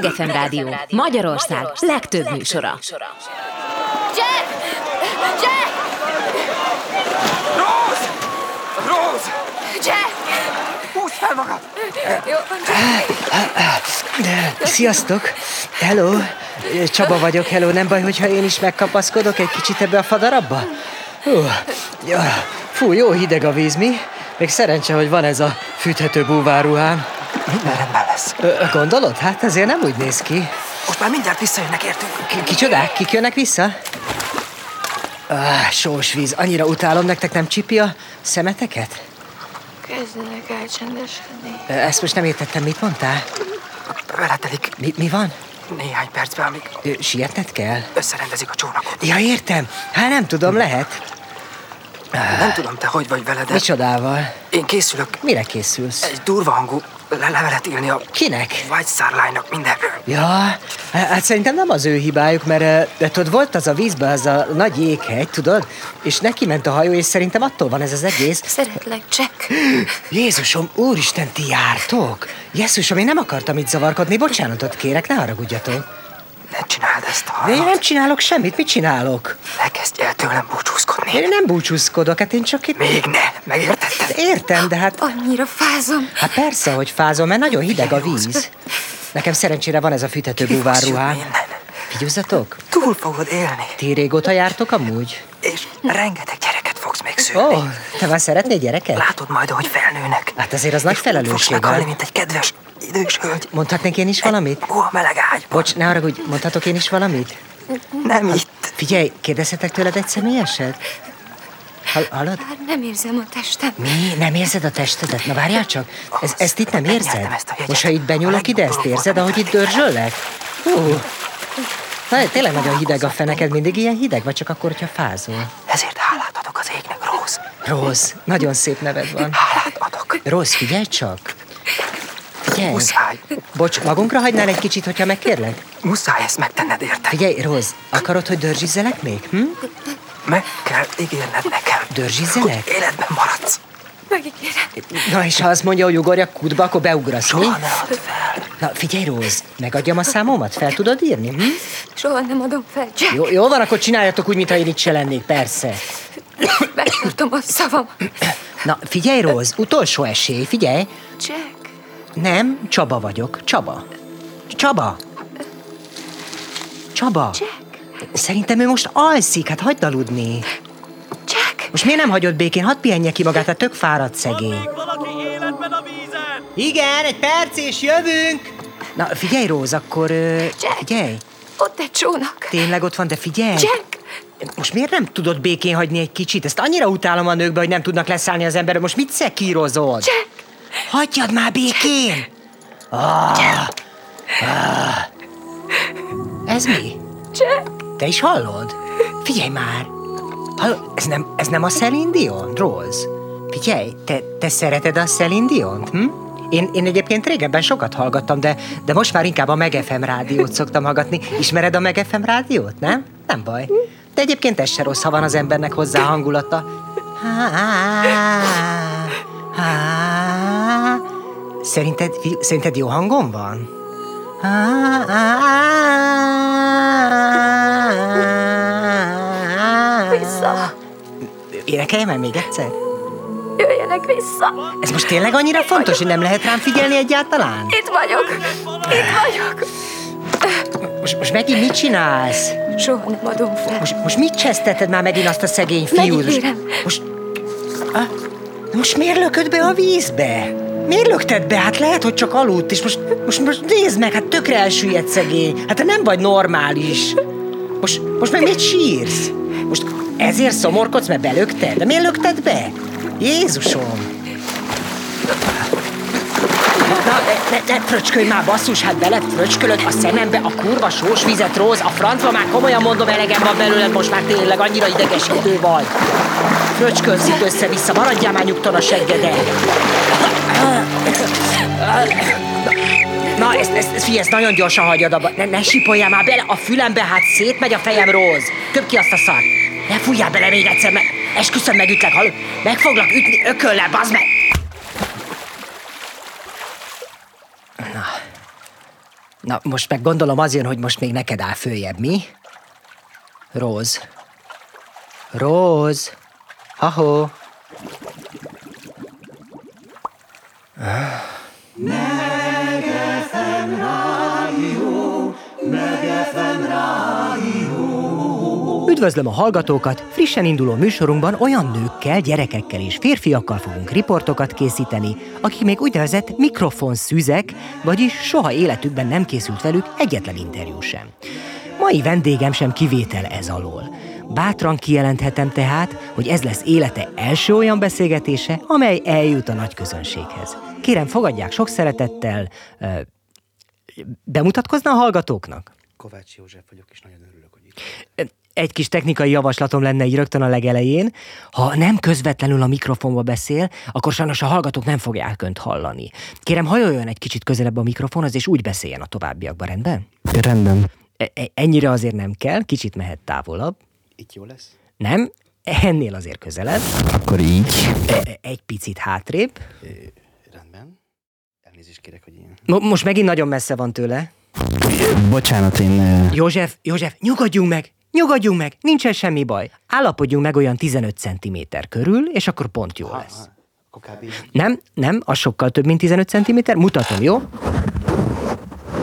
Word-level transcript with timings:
Megefem 0.00 0.30
Rádió. 0.30 0.76
Magyarország 0.90 1.66
legtöbb 1.80 2.30
műsora. 2.30 2.78
Jack! 4.16 4.46
Jack! 5.42 5.70
Rose! 7.56 8.08
Rose! 8.86 9.42
Jack! 9.74 10.12
Húzd 10.92 11.12
fel 11.12 11.34
magad! 11.34 11.58
Jó. 12.26 12.36
Sziasztok! 14.64 15.32
Hello! 15.80 16.18
Csaba 16.92 17.18
vagyok, 17.18 17.46
hello. 17.46 17.70
Nem 17.70 17.88
baj, 17.88 18.02
hogyha 18.02 18.28
én 18.28 18.44
is 18.44 18.60
megkapaszkodok 18.60 19.38
egy 19.38 19.48
kicsit 19.50 19.80
ebbe 19.80 19.98
a 19.98 20.02
fadarabba? 20.02 20.62
Hú, 21.22 21.44
ja, 22.06 22.44
fú, 22.72 22.92
jó 22.92 23.12
hideg 23.12 23.44
a 23.44 23.52
víz, 23.52 23.76
mi? 23.76 23.90
Még 24.36 24.48
szerencse, 24.48 24.94
hogy 24.94 25.08
van 25.08 25.24
ez 25.24 25.40
a 25.40 25.56
fűthető 25.76 26.24
búváruhám. 26.24 27.06
Minden 27.46 27.76
rendben 27.76 28.04
lesz. 28.06 28.34
Gondolod? 28.72 29.16
Hát 29.18 29.42
ezért 29.42 29.66
nem 29.66 29.80
úgy 29.82 29.96
néz 29.96 30.20
ki. 30.20 30.48
Most 30.86 31.00
már 31.00 31.10
mindjárt 31.10 31.38
visszajönnek 31.40 31.82
értünk. 31.82 32.26
Ki- 32.26 32.42
Kicsodák? 32.44 32.92
Kik 32.92 33.10
jönnek 33.12 33.34
vissza? 33.34 33.74
Ah, 35.26 35.70
sós 35.70 36.12
víz. 36.12 36.32
Annyira 36.32 36.64
utálom, 36.64 37.04
nektek 37.06 37.32
nem 37.32 37.48
csipi 37.48 37.78
a 37.78 37.94
szemeteket? 38.20 39.02
Kezdenek 39.86 40.50
elcsendeskedni. 40.60 41.54
Ö, 41.68 41.72
Ezt 41.72 42.00
most 42.00 42.14
nem 42.14 42.24
értettem, 42.24 42.62
mit 42.62 42.80
mondtál? 42.80 43.22
Beletelik 44.16 44.68
Mi, 44.78 44.94
mi 44.96 45.08
van? 45.08 45.32
néhány 45.76 46.08
percbe, 46.12 46.44
amíg 46.44 46.62
Sietned 47.00 47.52
kell? 47.52 47.80
összerendezik 47.94 48.50
a 48.50 48.54
csónakot. 48.54 48.96
Ja, 49.00 49.16
értem. 49.18 49.68
Hát 49.92 50.08
nem 50.08 50.26
tudom, 50.26 50.56
lehet. 50.56 51.02
Nem 52.38 52.52
tudom, 52.52 52.76
te 52.76 52.86
hogy 52.86 53.08
vagy 53.08 53.24
vele, 53.24 53.44
de 53.44 53.52
Micsodával? 53.52 54.32
én 54.50 54.64
készülök 54.64 55.08
Mire 55.22 55.42
készülsz? 55.42 56.02
egy 56.02 56.20
durva 56.24 56.50
hangú 56.50 56.82
le- 57.10 57.28
levelet 57.28 57.66
írni 57.66 57.90
a 57.90 58.00
Kinek? 58.12 58.64
White 58.70 58.88
Star 58.88 59.10
Line-nak 59.10 59.50
mindenről. 59.50 59.90
Ja, 60.04 60.58
hát 60.92 61.22
szerintem 61.22 61.54
nem 61.54 61.68
az 61.70 61.86
ő 61.86 61.96
hibájuk, 61.96 62.44
mert 62.46 62.62
eh, 62.62 62.86
de 62.98 63.08
tudod, 63.10 63.32
volt 63.32 63.54
az 63.54 63.66
a 63.66 63.74
vízbe 63.74 64.08
az 64.08 64.26
a 64.26 64.46
nagy 64.54 64.78
jéghegy, 64.86 65.28
tudod? 65.28 65.66
És 66.02 66.18
neki 66.18 66.46
ment 66.46 66.66
a 66.66 66.70
hajó, 66.70 66.92
és 66.92 67.04
szerintem 67.04 67.42
attól 67.42 67.68
van 67.68 67.80
ez 67.80 67.92
az 67.92 68.04
egész. 68.04 68.42
Szeretlek, 68.46 69.02
Jack. 69.16 69.46
Jézusom, 70.08 70.70
úristen, 70.74 71.28
ti 71.32 71.42
jártok? 71.48 72.26
Jézusom, 72.52 72.98
én 72.98 73.04
nem 73.04 73.18
akartam 73.18 73.58
itt 73.58 73.68
zavarkodni, 73.68 74.16
bocsánatot 74.16 74.76
kérek, 74.76 75.08
ne 75.08 75.14
haragudjatok. 75.14 75.98
Ne 76.52 76.58
csináld 76.66 77.04
ezt, 77.08 77.24
De 77.24 77.32
én 77.50 77.56
hallod? 77.56 77.64
nem 77.66 77.80
csinálok 77.80 78.20
semmit, 78.20 78.56
mit 78.56 78.66
csinálok? 78.68 79.36
Ne 79.62 79.68
kezdj 79.70 80.02
el 80.02 80.14
tőlem 80.14 80.46
búcsúzkodni. 80.50 81.12
Én 81.12 81.28
nem 81.28 81.46
búcsúzkodok, 81.46 82.18
hát 82.18 82.32
én 82.32 82.42
csak 82.42 82.66
itt... 82.68 82.78
Még 82.78 83.04
ne, 83.04 83.20
megértetted? 83.44 84.18
Értem, 84.18 84.68
de 84.68 84.76
hát... 84.76 85.00
Annyira 85.00 85.46
fázom. 85.46 86.10
Hát 86.14 86.32
persze, 86.34 86.72
hogy 86.72 86.90
fázom, 86.90 87.28
mert 87.28 87.40
nagyon 87.40 87.62
hideg 87.62 87.92
a 87.92 88.00
víz. 88.00 88.48
Nekem 89.12 89.32
szerencsére 89.32 89.80
van 89.80 89.92
ez 89.92 90.02
a 90.02 90.08
fűtető 90.08 90.46
búvárruhám. 90.46 91.18
Figyeljetek, 91.88 92.56
Túl 92.68 92.94
fogod 92.94 93.28
élni, 93.32 93.64
ti 93.76 93.92
régóta 93.92 94.30
jártok 94.30 94.72
amúgy? 94.72 95.22
és 95.40 95.62
rengeteg 95.82 96.38
fogsz 97.32 97.44
Ó, 97.44 97.48
szülni. 97.50 97.68
oh, 97.68 97.98
te 97.98 98.06
már 98.06 98.20
szeretnél 98.20 98.58
gyereket? 98.58 98.96
Látod 98.96 99.30
majd, 99.30 99.50
ahogy 99.50 99.66
felnőnek. 99.66 100.32
Hát 100.36 100.52
azért 100.52 100.74
az 100.74 100.82
nagy 100.82 100.92
És 100.92 100.98
Fogsz 100.98 101.12
felelősség, 101.12 101.52
meghalni, 101.52 101.80
ha? 101.80 101.86
mint 101.86 102.02
egy 102.02 102.12
kedves 102.12 102.54
idős 102.88 103.16
hölgy. 103.18 103.48
Mondhatnék 103.50 103.96
én 103.96 104.08
is 104.08 104.22
valamit? 104.22 104.64
Ó, 104.70 104.74
meleg 104.90 105.16
ágyban. 105.32 105.48
Bocs, 105.50 105.74
ne 105.76 105.84
haragudj, 105.84 106.20
mondhatok 106.26 106.66
én 106.66 106.74
is 106.74 106.88
valamit? 106.88 107.36
Nem 108.04 108.28
itt. 108.28 108.72
Figyelj, 108.74 109.12
kérdezhetek 109.20 109.70
tőled 109.70 109.96
egy 109.96 110.08
személyeset? 110.08 110.76
Hall, 111.84 112.06
hallod? 112.10 112.38
Már 112.48 112.56
nem 112.66 112.82
érzem 112.82 113.24
a 113.26 113.28
testem. 113.34 113.70
Mi? 113.76 114.14
Nem 114.18 114.34
érzed 114.34 114.64
a 114.64 114.70
testedet? 114.70 115.26
Na 115.26 115.34
várjál 115.34 115.66
csak, 115.66 115.88
ez, 116.20 116.34
ezt 116.38 116.58
itt 116.58 116.70
nem 116.70 116.84
érzed? 116.84 117.28
Most, 117.66 117.82
ha 117.82 117.88
itt 117.88 118.00
benyúlok 118.00 118.48
ide, 118.48 118.64
ezt 118.64 118.84
érzed, 118.84 119.16
ahogy 119.18 119.38
itt 119.38 119.50
dörzsöllek? 119.50 120.12
Hú. 120.62 121.00
Na, 122.10 122.28
tényleg 122.32 122.52
nagyon 122.52 122.78
hideg 122.78 123.04
a 123.04 123.10
feneked, 123.10 123.50
mindig 123.50 123.76
ilyen 123.76 123.96
hideg, 123.96 124.24
vagy 124.24 124.34
csak 124.34 124.48
akkor, 124.48 124.70
hogyha 124.70 124.86
fázol? 124.86 125.50
Ezért 125.66 125.96
hálát 125.98 126.38
adok 126.42 126.58
az 126.58 126.70
égnek, 126.82 126.98
Rose, 127.64 128.06
nagyon 128.24 128.54
szép 128.54 128.80
neved 128.80 129.12
van. 129.12 129.28
Hálát 129.32 129.76
adok. 129.78 130.16
Rose, 130.24 130.56
figyelj 130.56 130.84
csak. 130.84 131.18
Figyelj. 132.40 132.70
Muszáj. 132.72 133.18
Bocs, 133.56 133.80
magunkra 133.82 134.20
hagynál 134.20 134.48
egy 134.48 134.58
kicsit, 134.58 134.84
hogyha 134.84 135.04
megkérlek? 135.04 135.64
Muszáj 135.82 136.22
ezt 136.22 136.38
megtenned, 136.38 136.82
érted? 136.82 137.04
Figyelj, 137.06 137.40
Rose, 137.40 137.70
akarod, 137.88 138.26
hogy 138.26 138.38
dörzsizzelek 138.38 139.02
még? 139.02 139.20
Hm? 139.30 139.42
Meg 140.24 140.44
kell 140.62 140.84
ígérned 140.98 141.44
nekem. 141.50 141.78
Dörzsizzelek? 141.94 142.64
Hogy 142.64 142.72
életben 142.74 143.08
maradsz. 143.08 143.60
Megígérem. 144.08 144.98
Na, 145.12 145.24
és 145.24 145.40
ha 145.40 145.48
azt 145.48 145.64
mondja, 145.64 145.84
hogy 145.84 145.98
ugorjak 145.98 146.32
kútba, 146.32 146.64
akkor 146.64 146.80
beugrasz, 146.80 147.32
mi? 147.32 147.42
Soha 147.42 147.58
ne 147.58 147.66
add 147.66 147.98
fel. 148.04 148.42
Na, 148.58 148.70
figyelj, 148.74 149.04
Rose, 149.04 149.38
megadjam 149.58 149.98
a 149.98 150.02
számomat? 150.02 150.52
Fel 150.52 150.72
tudod 150.72 151.02
írni? 151.02 151.28
Hm? 151.28 151.42
Soha 151.94 152.20
nem 152.20 152.40
adom 152.40 152.64
fel, 152.72 152.88
Jack. 152.98 153.14
Jó, 153.14 153.28
jó 153.30 153.48
van, 153.48 153.60
akkor 153.60 153.78
csináljatok 153.78 154.28
úgy, 154.28 154.36
mintha 154.36 154.56
én 154.56 154.66
itt 154.66 154.78
se 154.78 154.92
lennék, 154.92 155.22
persze. 155.22 155.74
Megtartom 156.74 157.28
a 157.32 157.38
szavam. 157.42 157.88
Na, 158.64 158.78
figyelj, 158.82 159.20
Rose, 159.20 159.54
utolsó 159.56 160.02
esély, 160.04 160.44
figyelj. 160.44 160.86
Jack. 161.26 161.70
Nem, 162.14 162.58
Csaba 162.68 163.00
vagyok. 163.00 163.44
Csaba. 163.44 163.84
Csaba. 164.56 164.96
Csaba. 166.92 167.30
Jack. 167.38 167.78
Szerintem 168.12 168.60
ő 168.60 168.66
most 168.66 168.90
alszik, 168.92 169.48
hát 169.48 169.60
hagyd 169.60 169.84
aludni. 169.84 170.38
Jack. 171.26 171.70
Most 171.70 171.84
miért 171.84 172.00
nem 172.00 172.10
hagyod 172.10 172.34
békén? 172.34 172.64
Hadd 172.64 172.80
pihenje 172.80 173.10
ki 173.12 173.22
magát, 173.22 173.46
hát 173.46 173.56
tök 173.58 173.74
fáradt 173.74 174.14
szegény. 174.14 174.68
valaki 174.74 175.28
életben 175.32 175.72
a 175.72 175.82
vízen! 175.82 176.42
Igen, 176.54 177.04
egy 177.04 177.18
perc 177.18 177.56
és 177.56 177.82
jövünk. 177.82 178.52
Na, 178.94 179.04
figyelj, 179.14 179.46
Róz, 179.46 179.72
akkor... 179.72 180.10
Ö, 180.10 180.36
Jack. 180.38 180.76
figyelj, 180.78 181.16
Ott 181.58 181.80
egy 181.80 181.90
csónak. 181.90 182.46
tényleg 182.50 182.82
ott 182.82 182.94
van, 182.94 183.06
de 183.06 183.16
figyelj. 183.16 183.52
Jack. 183.52 183.89
Most 184.56 184.74
miért 184.74 184.90
nem 184.90 185.04
tudod 185.04 185.40
békén 185.40 185.74
hagyni 185.74 185.98
egy 185.98 186.12
kicsit? 186.12 186.44
Ezt 186.44 186.58
annyira 186.58 186.86
utálom 186.86 187.26
a 187.26 187.34
nőkbe, 187.34 187.60
hogy 187.60 187.68
nem 187.68 187.82
tudnak 187.82 188.06
leszállni 188.06 188.44
az 188.44 188.54
emberre. 188.54 188.80
Most 188.80 188.96
mit 188.96 189.10
szekírozod? 189.10 190.04
Jack. 190.04 190.44
Hagyjad 190.90 191.32
már 191.32 191.52
békén! 191.52 192.24
Ah, 192.88 193.38
ah. 194.40 194.98
Ez 196.46 196.64
mi? 196.64 196.96
Jack. 197.32 197.96
Te 197.96 198.06
is 198.06 198.20
hallod? 198.20 198.74
Figyelj 199.24 199.48
már! 199.48 199.86
Hallod, 200.56 200.92
ez 200.94 201.04
nem, 201.04 201.26
ez 201.36 201.46
nem 201.46 201.62
a 201.62 201.68
Celine 201.68 202.10
Dion, 202.10 202.54
Rose? 202.54 203.08
Figyelj, 203.50 203.92
te, 204.04 204.20
te 204.38 204.48
szereted 204.48 204.96
a 204.96 205.04
Celine 205.04 205.46
Dion-t, 205.46 205.88
hm? 205.88 206.04
Én, 206.50 206.70
én 206.72 206.86
egyébként 206.86 207.26
régebben 207.26 207.60
sokat 207.60 207.94
hallgattam, 207.94 208.40
de, 208.40 208.56
de 208.84 208.92
most 208.92 209.12
már 209.12 209.24
inkább 209.24 209.48
a 209.48 209.54
Meg 209.54 209.82
FM 209.84 210.02
rádiót 210.02 210.52
szoktam 210.52 210.84
hallgatni. 210.84 211.20
Ismered 211.38 211.76
a 211.76 211.80
Meg 211.80 212.06
FM 212.08 212.22
rádiót, 212.22 212.80
nem? 212.80 213.04
Nem 213.26 213.42
baj. 213.44 213.68
De 214.14 214.22
egyébként 214.22 214.60
ez 214.60 214.70
se 214.70 214.82
rossz, 214.82 215.02
ha 215.02 215.10
van 215.10 215.22
az 215.22 215.34
embernek 215.34 215.72
hozzá 215.72 216.00
hangulata. 216.00 216.64
Szerinted, 221.62 222.12
szerinted 222.40 222.76
jó 222.76 222.88
hangom 222.88 223.30
van? 223.30 223.68
Vissza. 230.18 230.72
Énekeljem 231.64 232.08
el 232.08 232.18
még 232.18 232.36
egyszer? 232.36 232.70
Jöjjenek 233.56 234.04
vissza. 234.04 234.52
Ez 234.80 234.90
most 234.90 235.06
tényleg 235.06 235.34
annyira 235.34 235.62
fontos, 235.62 235.98
hogy 235.98 236.06
nem 236.06 236.22
lehet 236.22 236.44
rám 236.44 236.58
figyelni 236.58 236.96
egyáltalán? 236.96 237.66
Itt 237.68 237.88
vagyok. 237.88 238.36
Itt 238.90 239.10
vagyok. 239.22 239.68
Most, 241.00 241.18
most 241.18 241.32
megint 241.32 241.60
mit 241.60 241.72
csinálsz? 241.72 242.50
Soha 242.78 243.10
nem 243.10 243.20
adom 243.22 243.54
fel. 243.54 243.78
Most, 243.78 243.94
most 244.02 244.16
mit 244.16 244.34
cseszteted 244.34 244.88
már 244.88 245.02
megint 245.02 245.26
azt 245.28 245.42
a 245.42 245.46
szegény 245.46 245.86
fiút? 245.86 246.24
Most, 246.24 246.26
Megígérem. 246.42 246.56
most, 246.84 247.02
ah, 247.92 248.02
most 248.72 248.96
miért 248.96 249.18
lököd 249.18 249.50
be 249.50 249.58
a 249.64 249.72
vízbe? 249.72 250.54
Miért 250.86 251.06
lökted 251.06 251.46
be? 251.46 251.56
Hát 251.56 251.78
lehet, 251.78 252.02
hogy 252.02 252.14
csak 252.14 252.34
aludt, 252.34 252.70
és 252.70 252.82
most, 252.82 252.98
most, 253.24 253.44
most 253.44 253.64
nézd 253.66 253.98
meg, 253.98 254.12
hát 254.12 254.24
tökre 254.24 254.56
elsüllyedt 254.58 255.08
szegény. 255.08 255.64
Hát 255.66 255.76
te 255.76 255.84
nem 255.84 256.04
vagy 256.04 256.18
normális. 256.18 257.14
Most, 257.80 258.00
most 258.18 258.32
meg 258.32 258.42
mit 258.42 258.60
sírsz? 258.60 259.30
Most 259.68 259.84
ezért 260.16 260.54
szomorkodsz, 260.54 261.06
mert 261.08 261.20
belökted? 261.20 261.76
De 261.76 261.84
miért 261.84 262.02
lökted 262.02 262.42
be? 262.42 262.70
Jézusom! 263.20 264.18
Ne, 267.50 267.60
ne, 267.66 267.80
fröcskölj 267.80 268.26
már, 268.26 268.44
basszus, 268.44 268.82
hát 268.82 268.96
beled 268.96 269.22
fröcskölöd 269.36 269.82
a 269.86 269.90
szemembe 269.90 270.40
a 270.42 270.50
kurva 270.54 270.90
sós 270.90 271.24
vizet, 271.24 271.56
Róz, 271.56 271.80
a 271.80 271.88
francba 271.88 272.30
már 272.30 272.46
komolyan 272.52 272.82
mondom, 272.82 273.08
elegem 273.08 273.42
van 273.44 273.56
belőled, 273.56 273.92
most 273.92 274.10
már 274.10 274.22
tényleg 274.22 274.60
annyira 274.60 274.86
idegesítő 274.86 275.60
vagy. 275.60 275.84
Fröcskölsz 276.76 277.30
össze-vissza, 277.42 277.92
maradjál 277.92 278.32
már 278.32 278.44
nyugton 278.44 278.74
a 278.74 278.80
seggeden. 278.80 279.34
Na, 283.38 283.54
ezt, 283.54 283.74
ezt, 283.74 283.94
ezt, 283.94 284.04
figyelj, 284.04 284.20
ezt 284.20 284.30
nagyon 284.30 284.54
gyorsan 284.54 284.84
hagyjad 284.84 285.12
abba. 285.12 285.30
Ne, 285.36 285.44
ne 285.44 285.62
sipoljál 285.62 286.08
már 286.08 286.24
bele 286.24 286.44
a 286.46 286.56
fülembe, 286.56 287.00
hát 287.00 287.22
szétmegy 287.36 287.74
a 287.74 287.78
fejem, 287.78 288.10
Róz. 288.10 288.42
Több 288.72 288.86
ki 288.86 288.96
azt 288.96 289.12
a 289.12 289.16
szart. 289.16 289.44
Ne 289.88 289.98
fújjál 289.98 290.30
bele 290.30 290.48
még 290.48 290.66
egyszer, 290.66 290.92
meg 290.92 291.04
esküszöm 291.36 291.76
megütlek, 291.76 292.12
hallod? 292.12 292.32
Meg 292.64 292.78
foglak 292.78 293.12
ütni 293.12 293.42
ököllel, 293.44 293.88
bazd 293.90 294.12
meg! 294.12 294.39
Na, 299.40 299.60
most 299.62 299.88
meg 299.88 300.02
gondolom 300.02 300.38
az 300.38 300.54
jön, 300.54 300.66
hogy 300.66 300.78
most 300.78 301.00
még 301.00 301.12
neked 301.12 301.40
áll 301.40 301.54
följebb, 301.54 301.98
mi? 301.98 302.22
Róz. 303.52 304.00
Róz. 305.30 306.16
Ha-ho. 306.76 307.28
Üdvözlöm 319.00 319.26
a 319.26 319.30
hallgatókat! 319.30 320.00
Frissen 320.10 320.44
induló 320.44 320.74
műsorunkban 320.74 321.34
olyan 321.34 321.70
nőkkel, 321.70 322.20
gyerekekkel 322.20 322.80
és 322.80 322.96
férfiakkal 323.00 323.58
fogunk 323.58 323.90
riportokat 323.90 324.52
készíteni, 324.52 325.16
akik 325.40 325.64
még 325.64 325.80
úgynevezett 325.80 326.36
mikrofonszűzek, 326.36 327.54
vagyis 327.84 328.12
soha 328.12 328.52
életükben 328.52 329.06
nem 329.06 329.24
készült 329.24 329.62
velük 329.62 329.86
egyetlen 329.98 330.36
interjú 330.36 330.80
sem. 330.80 331.08
Mai 331.78 332.02
vendégem 332.02 332.52
sem 332.52 332.72
kivétel 332.72 333.24
ez 333.24 333.48
alól. 333.48 333.94
Bátran 334.28 334.76
kijelenthetem 334.76 335.50
tehát, 335.50 335.92
hogy 336.14 336.28
ez 336.28 336.42
lesz 336.42 336.62
élete 336.64 337.08
első 337.16 337.54
olyan 337.54 337.78
beszélgetése, 337.78 338.60
amely 338.66 339.00
eljut 339.04 339.48
a 339.48 339.54
nagy 339.54 339.74
közönséghez. 339.74 340.56
Kérem, 340.80 341.06
fogadják 341.06 341.52
sok 341.52 341.68
szeretettel. 341.68 342.48
Bemutatkozna 344.24 344.90
a 344.90 344.94
hallgatóknak? 344.94 345.72
Kovács 345.96 346.36
József 346.36 346.62
vagyok, 346.70 346.86
és 346.90 347.00
nagyon 347.00 347.18
örülök, 347.28 347.48
hogy 347.52 347.62
itt 347.66 347.80
egy 348.52 348.72
kis 348.72 348.88
technikai 348.88 349.30
javaslatom 349.30 349.82
lenne 349.82 350.04
így 350.04 350.14
rögtön 350.14 350.42
a 350.42 350.48
legelején. 350.48 351.12
Ha 351.50 351.76
nem 351.76 351.98
közvetlenül 351.98 352.62
a 352.62 352.66
mikrofonba 352.66 353.22
beszél, 353.22 353.70
akkor 353.92 354.12
sajnos 354.12 354.42
a 354.42 354.46
hallgatók 354.46 354.84
nem 354.84 354.98
fogják 354.98 355.42
önt 355.42 355.58
hallani. 355.58 356.10
Kérem, 356.40 356.64
hajoljon 356.66 357.06
egy 357.08 357.18
kicsit 357.18 357.44
közelebb 357.44 357.76
a 357.76 357.82
mikrofonhoz, 357.82 358.34
és 358.34 358.46
úgy 358.46 358.62
beszéljen 358.62 359.00
a 359.00 359.06
továbbiakban, 359.06 359.68
rendben? 359.68 360.06
Rendben. 360.40 360.90
E- 361.16 361.30
e- 361.34 361.50
Ennyire 361.54 361.90
azért 361.90 362.14
nem 362.14 362.32
kell, 362.32 362.62
kicsit 362.62 362.96
mehet 362.96 363.18
távolabb. 363.24 363.76
Itt 364.16 364.32
jó 364.32 364.44
lesz? 364.44 364.70
Nem, 364.96 365.32
ennél 365.62 366.14
azért 366.14 366.38
közelebb, 366.38 366.80
Akkor 367.12 367.40
így. 367.40 367.66
E- 368.06 368.38
egy 368.40 368.60
picit 368.66 368.98
hátrébb. 368.98 369.50
Rendben. 370.52 370.98
Elnézést 371.62 372.00
kérek, 372.00 372.24
hogy. 372.24 372.32
Mo- 372.66 372.82
most 372.82 373.04
megint 373.04 373.26
nagyon 373.26 373.48
messze 373.48 373.76
van 373.76 373.92
tőle. 373.92 374.32
Bocsánat, 375.30 375.78
én... 375.78 376.28
József, 376.32 376.76
József, 376.82 377.14
nyugodjunk 377.20 377.68
meg! 377.68 377.92
Nyugodjunk 378.10 378.58
meg, 378.58 378.76
nincsen 378.80 379.12
semmi 379.12 379.44
baj. 379.44 379.70
Állapodjunk 379.86 380.44
meg 380.44 380.56
olyan 380.56 380.76
15 380.76 381.16
cm 381.16 381.56
körül, 381.88 382.28
és 382.28 382.48
akkor 382.48 382.66
pont 382.66 382.98
jó 382.98 383.08
lesz. 383.12 383.48
Nem, 384.52 384.80
nem, 384.94 385.20
az 385.24 385.38
sokkal 385.38 385.70
több, 385.70 385.86
mint 385.86 385.98
15 385.98 386.28
cm. 386.28 386.58
Mutatom, 386.78 387.22
jó? 387.22 387.42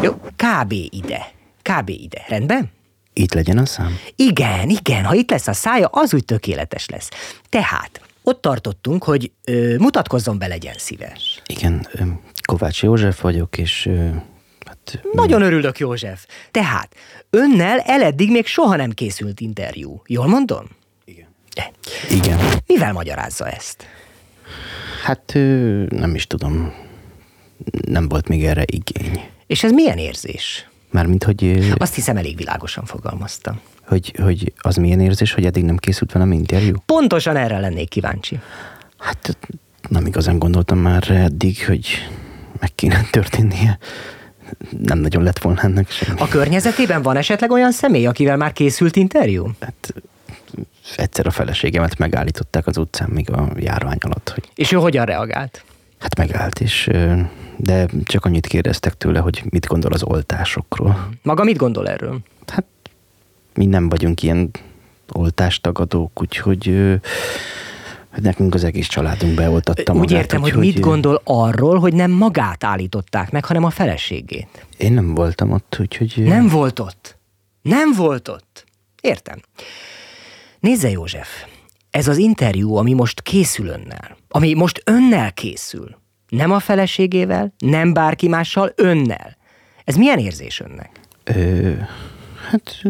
Jó, 0.02 0.14
kb. 0.14 0.72
ide. 0.72 1.32
Kb. 1.62 1.90
ide. 1.90 2.26
Rendben? 2.28 2.72
Itt 3.14 3.34
legyen 3.34 3.58
a 3.58 3.66
szám? 3.66 3.98
Igen, 4.16 4.70
igen, 4.70 5.06
ha 5.06 5.14
itt 5.14 5.30
lesz 5.30 5.48
a 5.48 5.54
szája, 5.54 5.88
az 5.88 6.14
úgy 6.14 6.26
tökéletes 6.26 6.90
lesz. 6.90 7.10
Tehát, 7.50 8.02
ott 8.24 8.42
tartottunk, 8.42 9.04
hogy 9.04 9.32
ö, 9.44 9.76
mutatkozzon 9.78 10.38
be, 10.38 10.48
legyen 10.48 10.76
szíves. 10.78 11.42
Igen, 11.46 11.88
ö, 11.92 12.04
Kovács 12.42 12.84
József 12.84 13.22
vagyok, 13.22 13.58
és... 13.58 13.86
ö, 13.86 14.10
Hát, 14.68 15.00
Nagyon 15.14 15.42
örülök, 15.42 15.78
József. 15.80 16.26
Tehát, 16.52 16.96
önnel 17.30 17.80
eleddig 17.80 18.32
még 18.32 18.46
soha 18.46 18.76
nem 18.76 18.92
készült 18.92 19.40
interjú. 19.40 20.02
Jól 20.08 20.28
mondom? 20.28 20.66
igen. 21.06 21.28
De, 21.56 21.72
Igen. 22.10 22.40
mivel 22.68 22.94
magyarázza 22.94 23.50
ezt? 23.50 23.86
Hát 25.04 25.32
nem 25.90 26.12
is 26.16 26.28
tudom. 26.28 26.74
Nem 27.88 28.08
volt 28.08 28.28
még 28.28 28.46
erre 28.46 28.64
igény. 28.66 29.30
És 29.48 29.64
ez 29.64 29.72
milyen 29.72 29.98
érzés? 29.98 30.68
Mármint, 30.92 31.24
hogy, 31.24 31.72
Azt 31.78 31.96
hiszem, 31.96 32.18
elég 32.18 32.38
világosan 32.38 32.86
fogalmaztam. 32.86 33.60
hogy, 33.86 34.14
hogy 34.22 34.54
az 34.58 34.76
milyen 34.76 35.00
érzés, 35.00 35.34
hogy 35.34 35.46
eddig 35.46 35.64
nem 35.64 35.78
készült 35.78 36.12
velem 36.12 36.32
interjú? 36.32 36.76
Pontosan 36.86 37.36
erre 37.36 37.60
lennék 37.60 37.90
kíváncsi. 37.90 38.40
Hát 38.98 39.38
nem 39.90 40.06
igazán 40.06 40.40
gondoltam 40.40 40.78
már 40.78 41.12
eddig, 41.12 41.66
hogy 41.66 41.88
meg 42.60 42.76
kéne 42.76 43.02
történnie. 43.12 43.78
Nem 44.84 45.00
nagyon 45.00 45.24
lett 45.24 45.40
volna 45.40 45.62
ennek 45.62 45.90
semmi. 45.90 46.20
A 46.20 46.28
környezetében 46.28 47.02
van 47.02 47.18
esetleg 47.18 47.52
olyan 47.52 47.72
személy, 47.72 48.06
akivel 48.06 48.38
már 48.38 48.54
készült 48.54 48.96
interjú? 48.96 49.50
Hát 49.60 49.94
egyszer 50.96 51.28
a 51.28 51.32
feleségemet 51.32 51.98
megállították 51.98 52.68
az 52.68 52.78
utcán 52.78 53.10
még 53.10 53.32
a 53.32 53.50
járvány 53.56 53.98
alatt, 54.02 54.30
hogy 54.30 54.50
És 54.56 54.72
ő 54.72 54.78
hogyan 54.78 55.06
reagált? 55.06 55.64
hát 56.00 56.18
megállt, 56.18 56.60
és 56.60 56.90
de 57.58 57.86
csak 58.04 58.26
annyit 58.26 58.48
kérdeztek 58.48 58.94
tőle, 58.94 59.20
hogy 59.20 59.44
mit 59.50 59.66
gondol 59.68 59.92
az 59.94 60.04
oltásokról. 60.04 61.10
Maga 61.22 61.44
mit 61.44 61.58
gondol 61.58 61.90
erről? 61.90 62.20
Hát 62.48 62.66
mi 63.54 63.66
nem 63.66 63.90
vagyunk 63.90 64.24
ilyen 64.24 64.52
oltástagadók, 65.12 66.22
úgyhogy 66.22 66.98
ö, 68.18 68.22
nekünk 68.22 68.54
az 68.54 68.64
egész 68.64 68.88
családunk 68.88 69.36
beoltatta 69.36 69.92
Úgy 69.94 69.98
magát, 69.98 70.20
értem, 70.20 70.42
hogy 70.42 70.50
úgyhogy, 70.50 70.66
mit 70.66 70.80
gondol 70.80 71.22
arról, 71.24 71.80
hogy 71.80 71.94
nem 71.94 72.12
magát 72.12 72.64
állították 72.64 73.32
meg, 73.32 73.46
hanem 73.46 73.64
a 73.64 73.70
feleségét. 73.70 74.66
Én 74.78 74.94
nem 74.94 75.14
voltam 75.14 75.52
ott, 75.52 75.78
úgyhogy... 75.80 76.14
Nem 76.18 76.48
volt 76.48 76.80
ott. 76.80 77.18
Nem 77.62 77.94
volt 77.96 78.28
ott. 78.28 78.66
Értem. 79.02 79.42
Nézze, 80.60 80.90
József, 80.90 81.30
ez 81.90 82.08
az 82.08 82.18
interjú, 82.18 82.76
ami 82.76 82.94
most 82.94 83.22
készül 83.22 83.68
önnel, 83.68 84.18
ami 84.28 84.54
most 84.54 84.82
önnel 84.86 85.34
készül, 85.34 85.98
nem 86.30 86.52
a 86.52 86.60
feleségével, 86.60 87.54
nem 87.58 87.94
bárki 87.94 88.28
mással, 88.28 88.72
önnel. 88.76 89.38
Ez 89.84 89.96
milyen 89.96 90.20
érzés 90.20 90.60
önnek? 90.60 90.90
Ö, 91.24 91.72
hát 92.50 92.82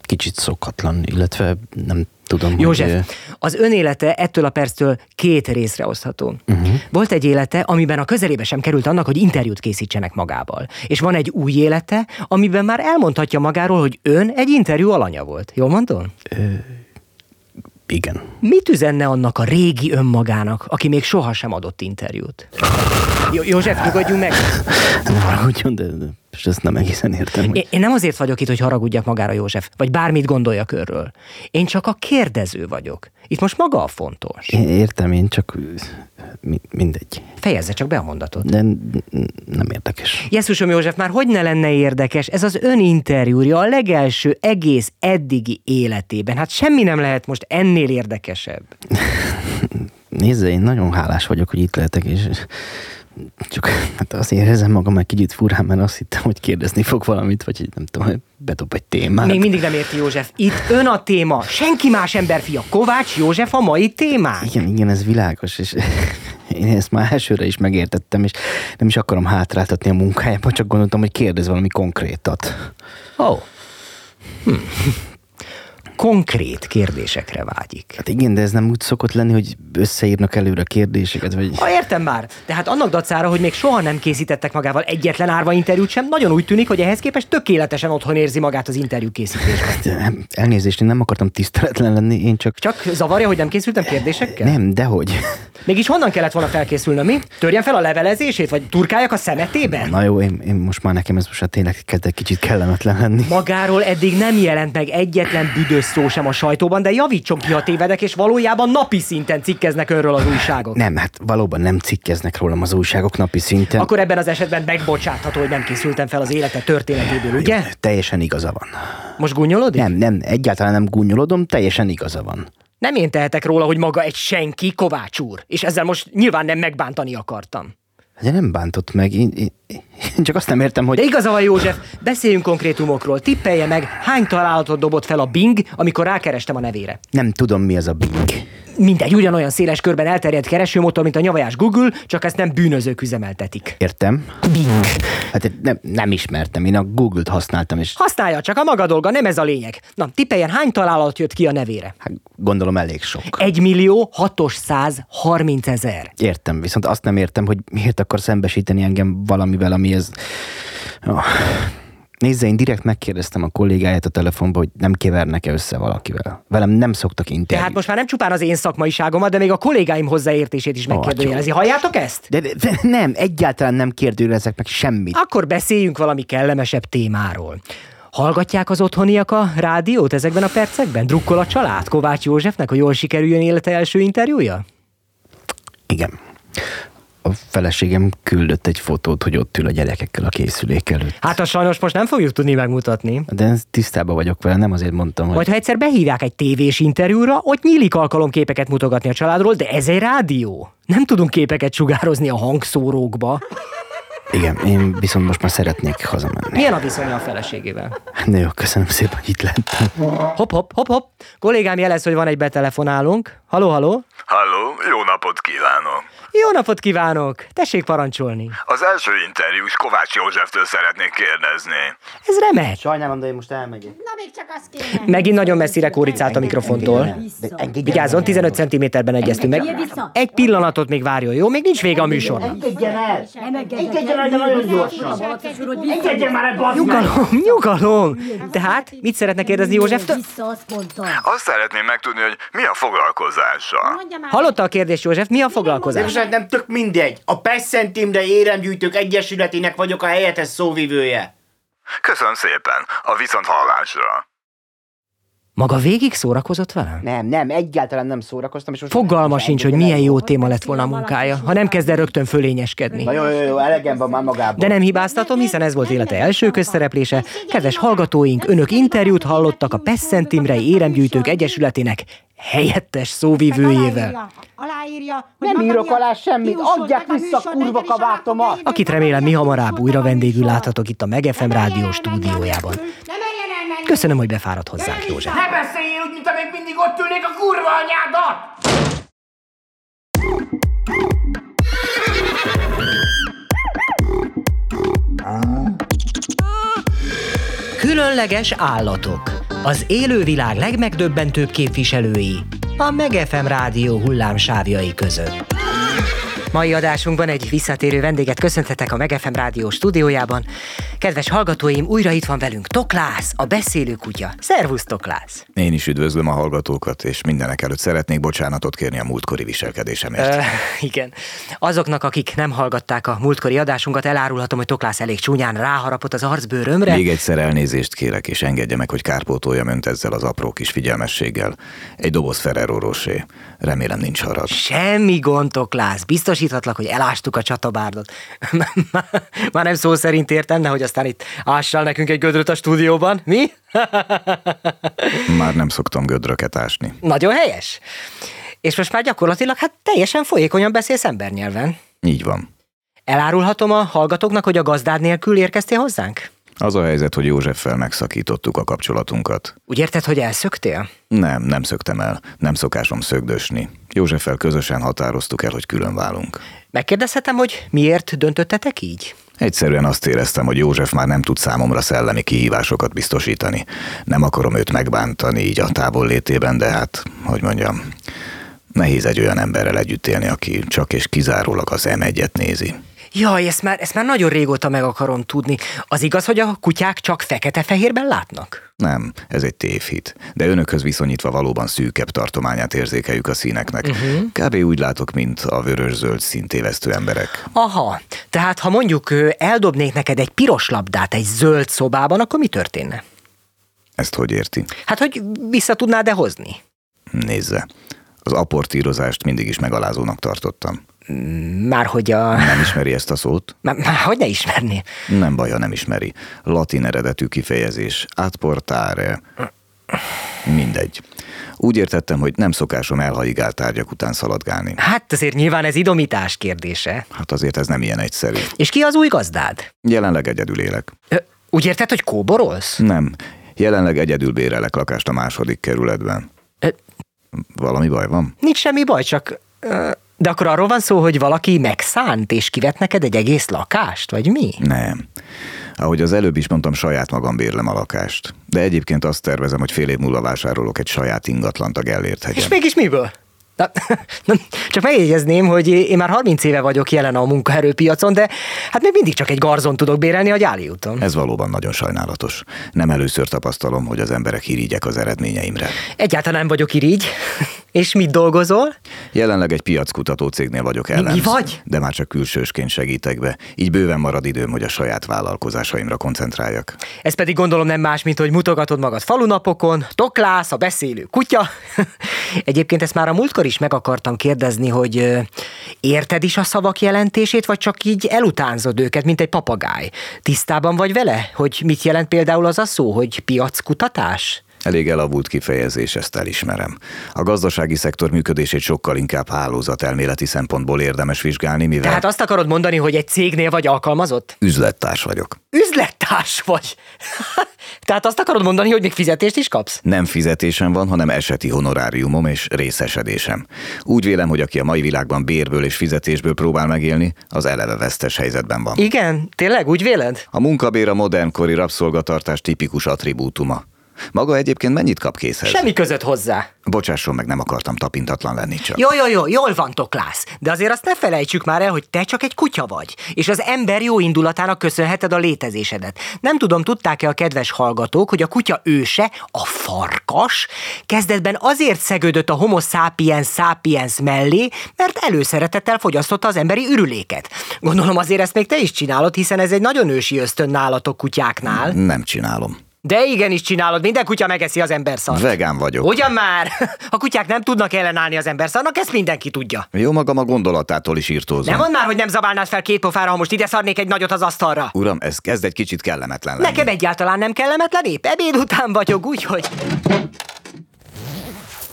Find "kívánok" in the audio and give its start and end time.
215.40-216.02, 216.80-217.46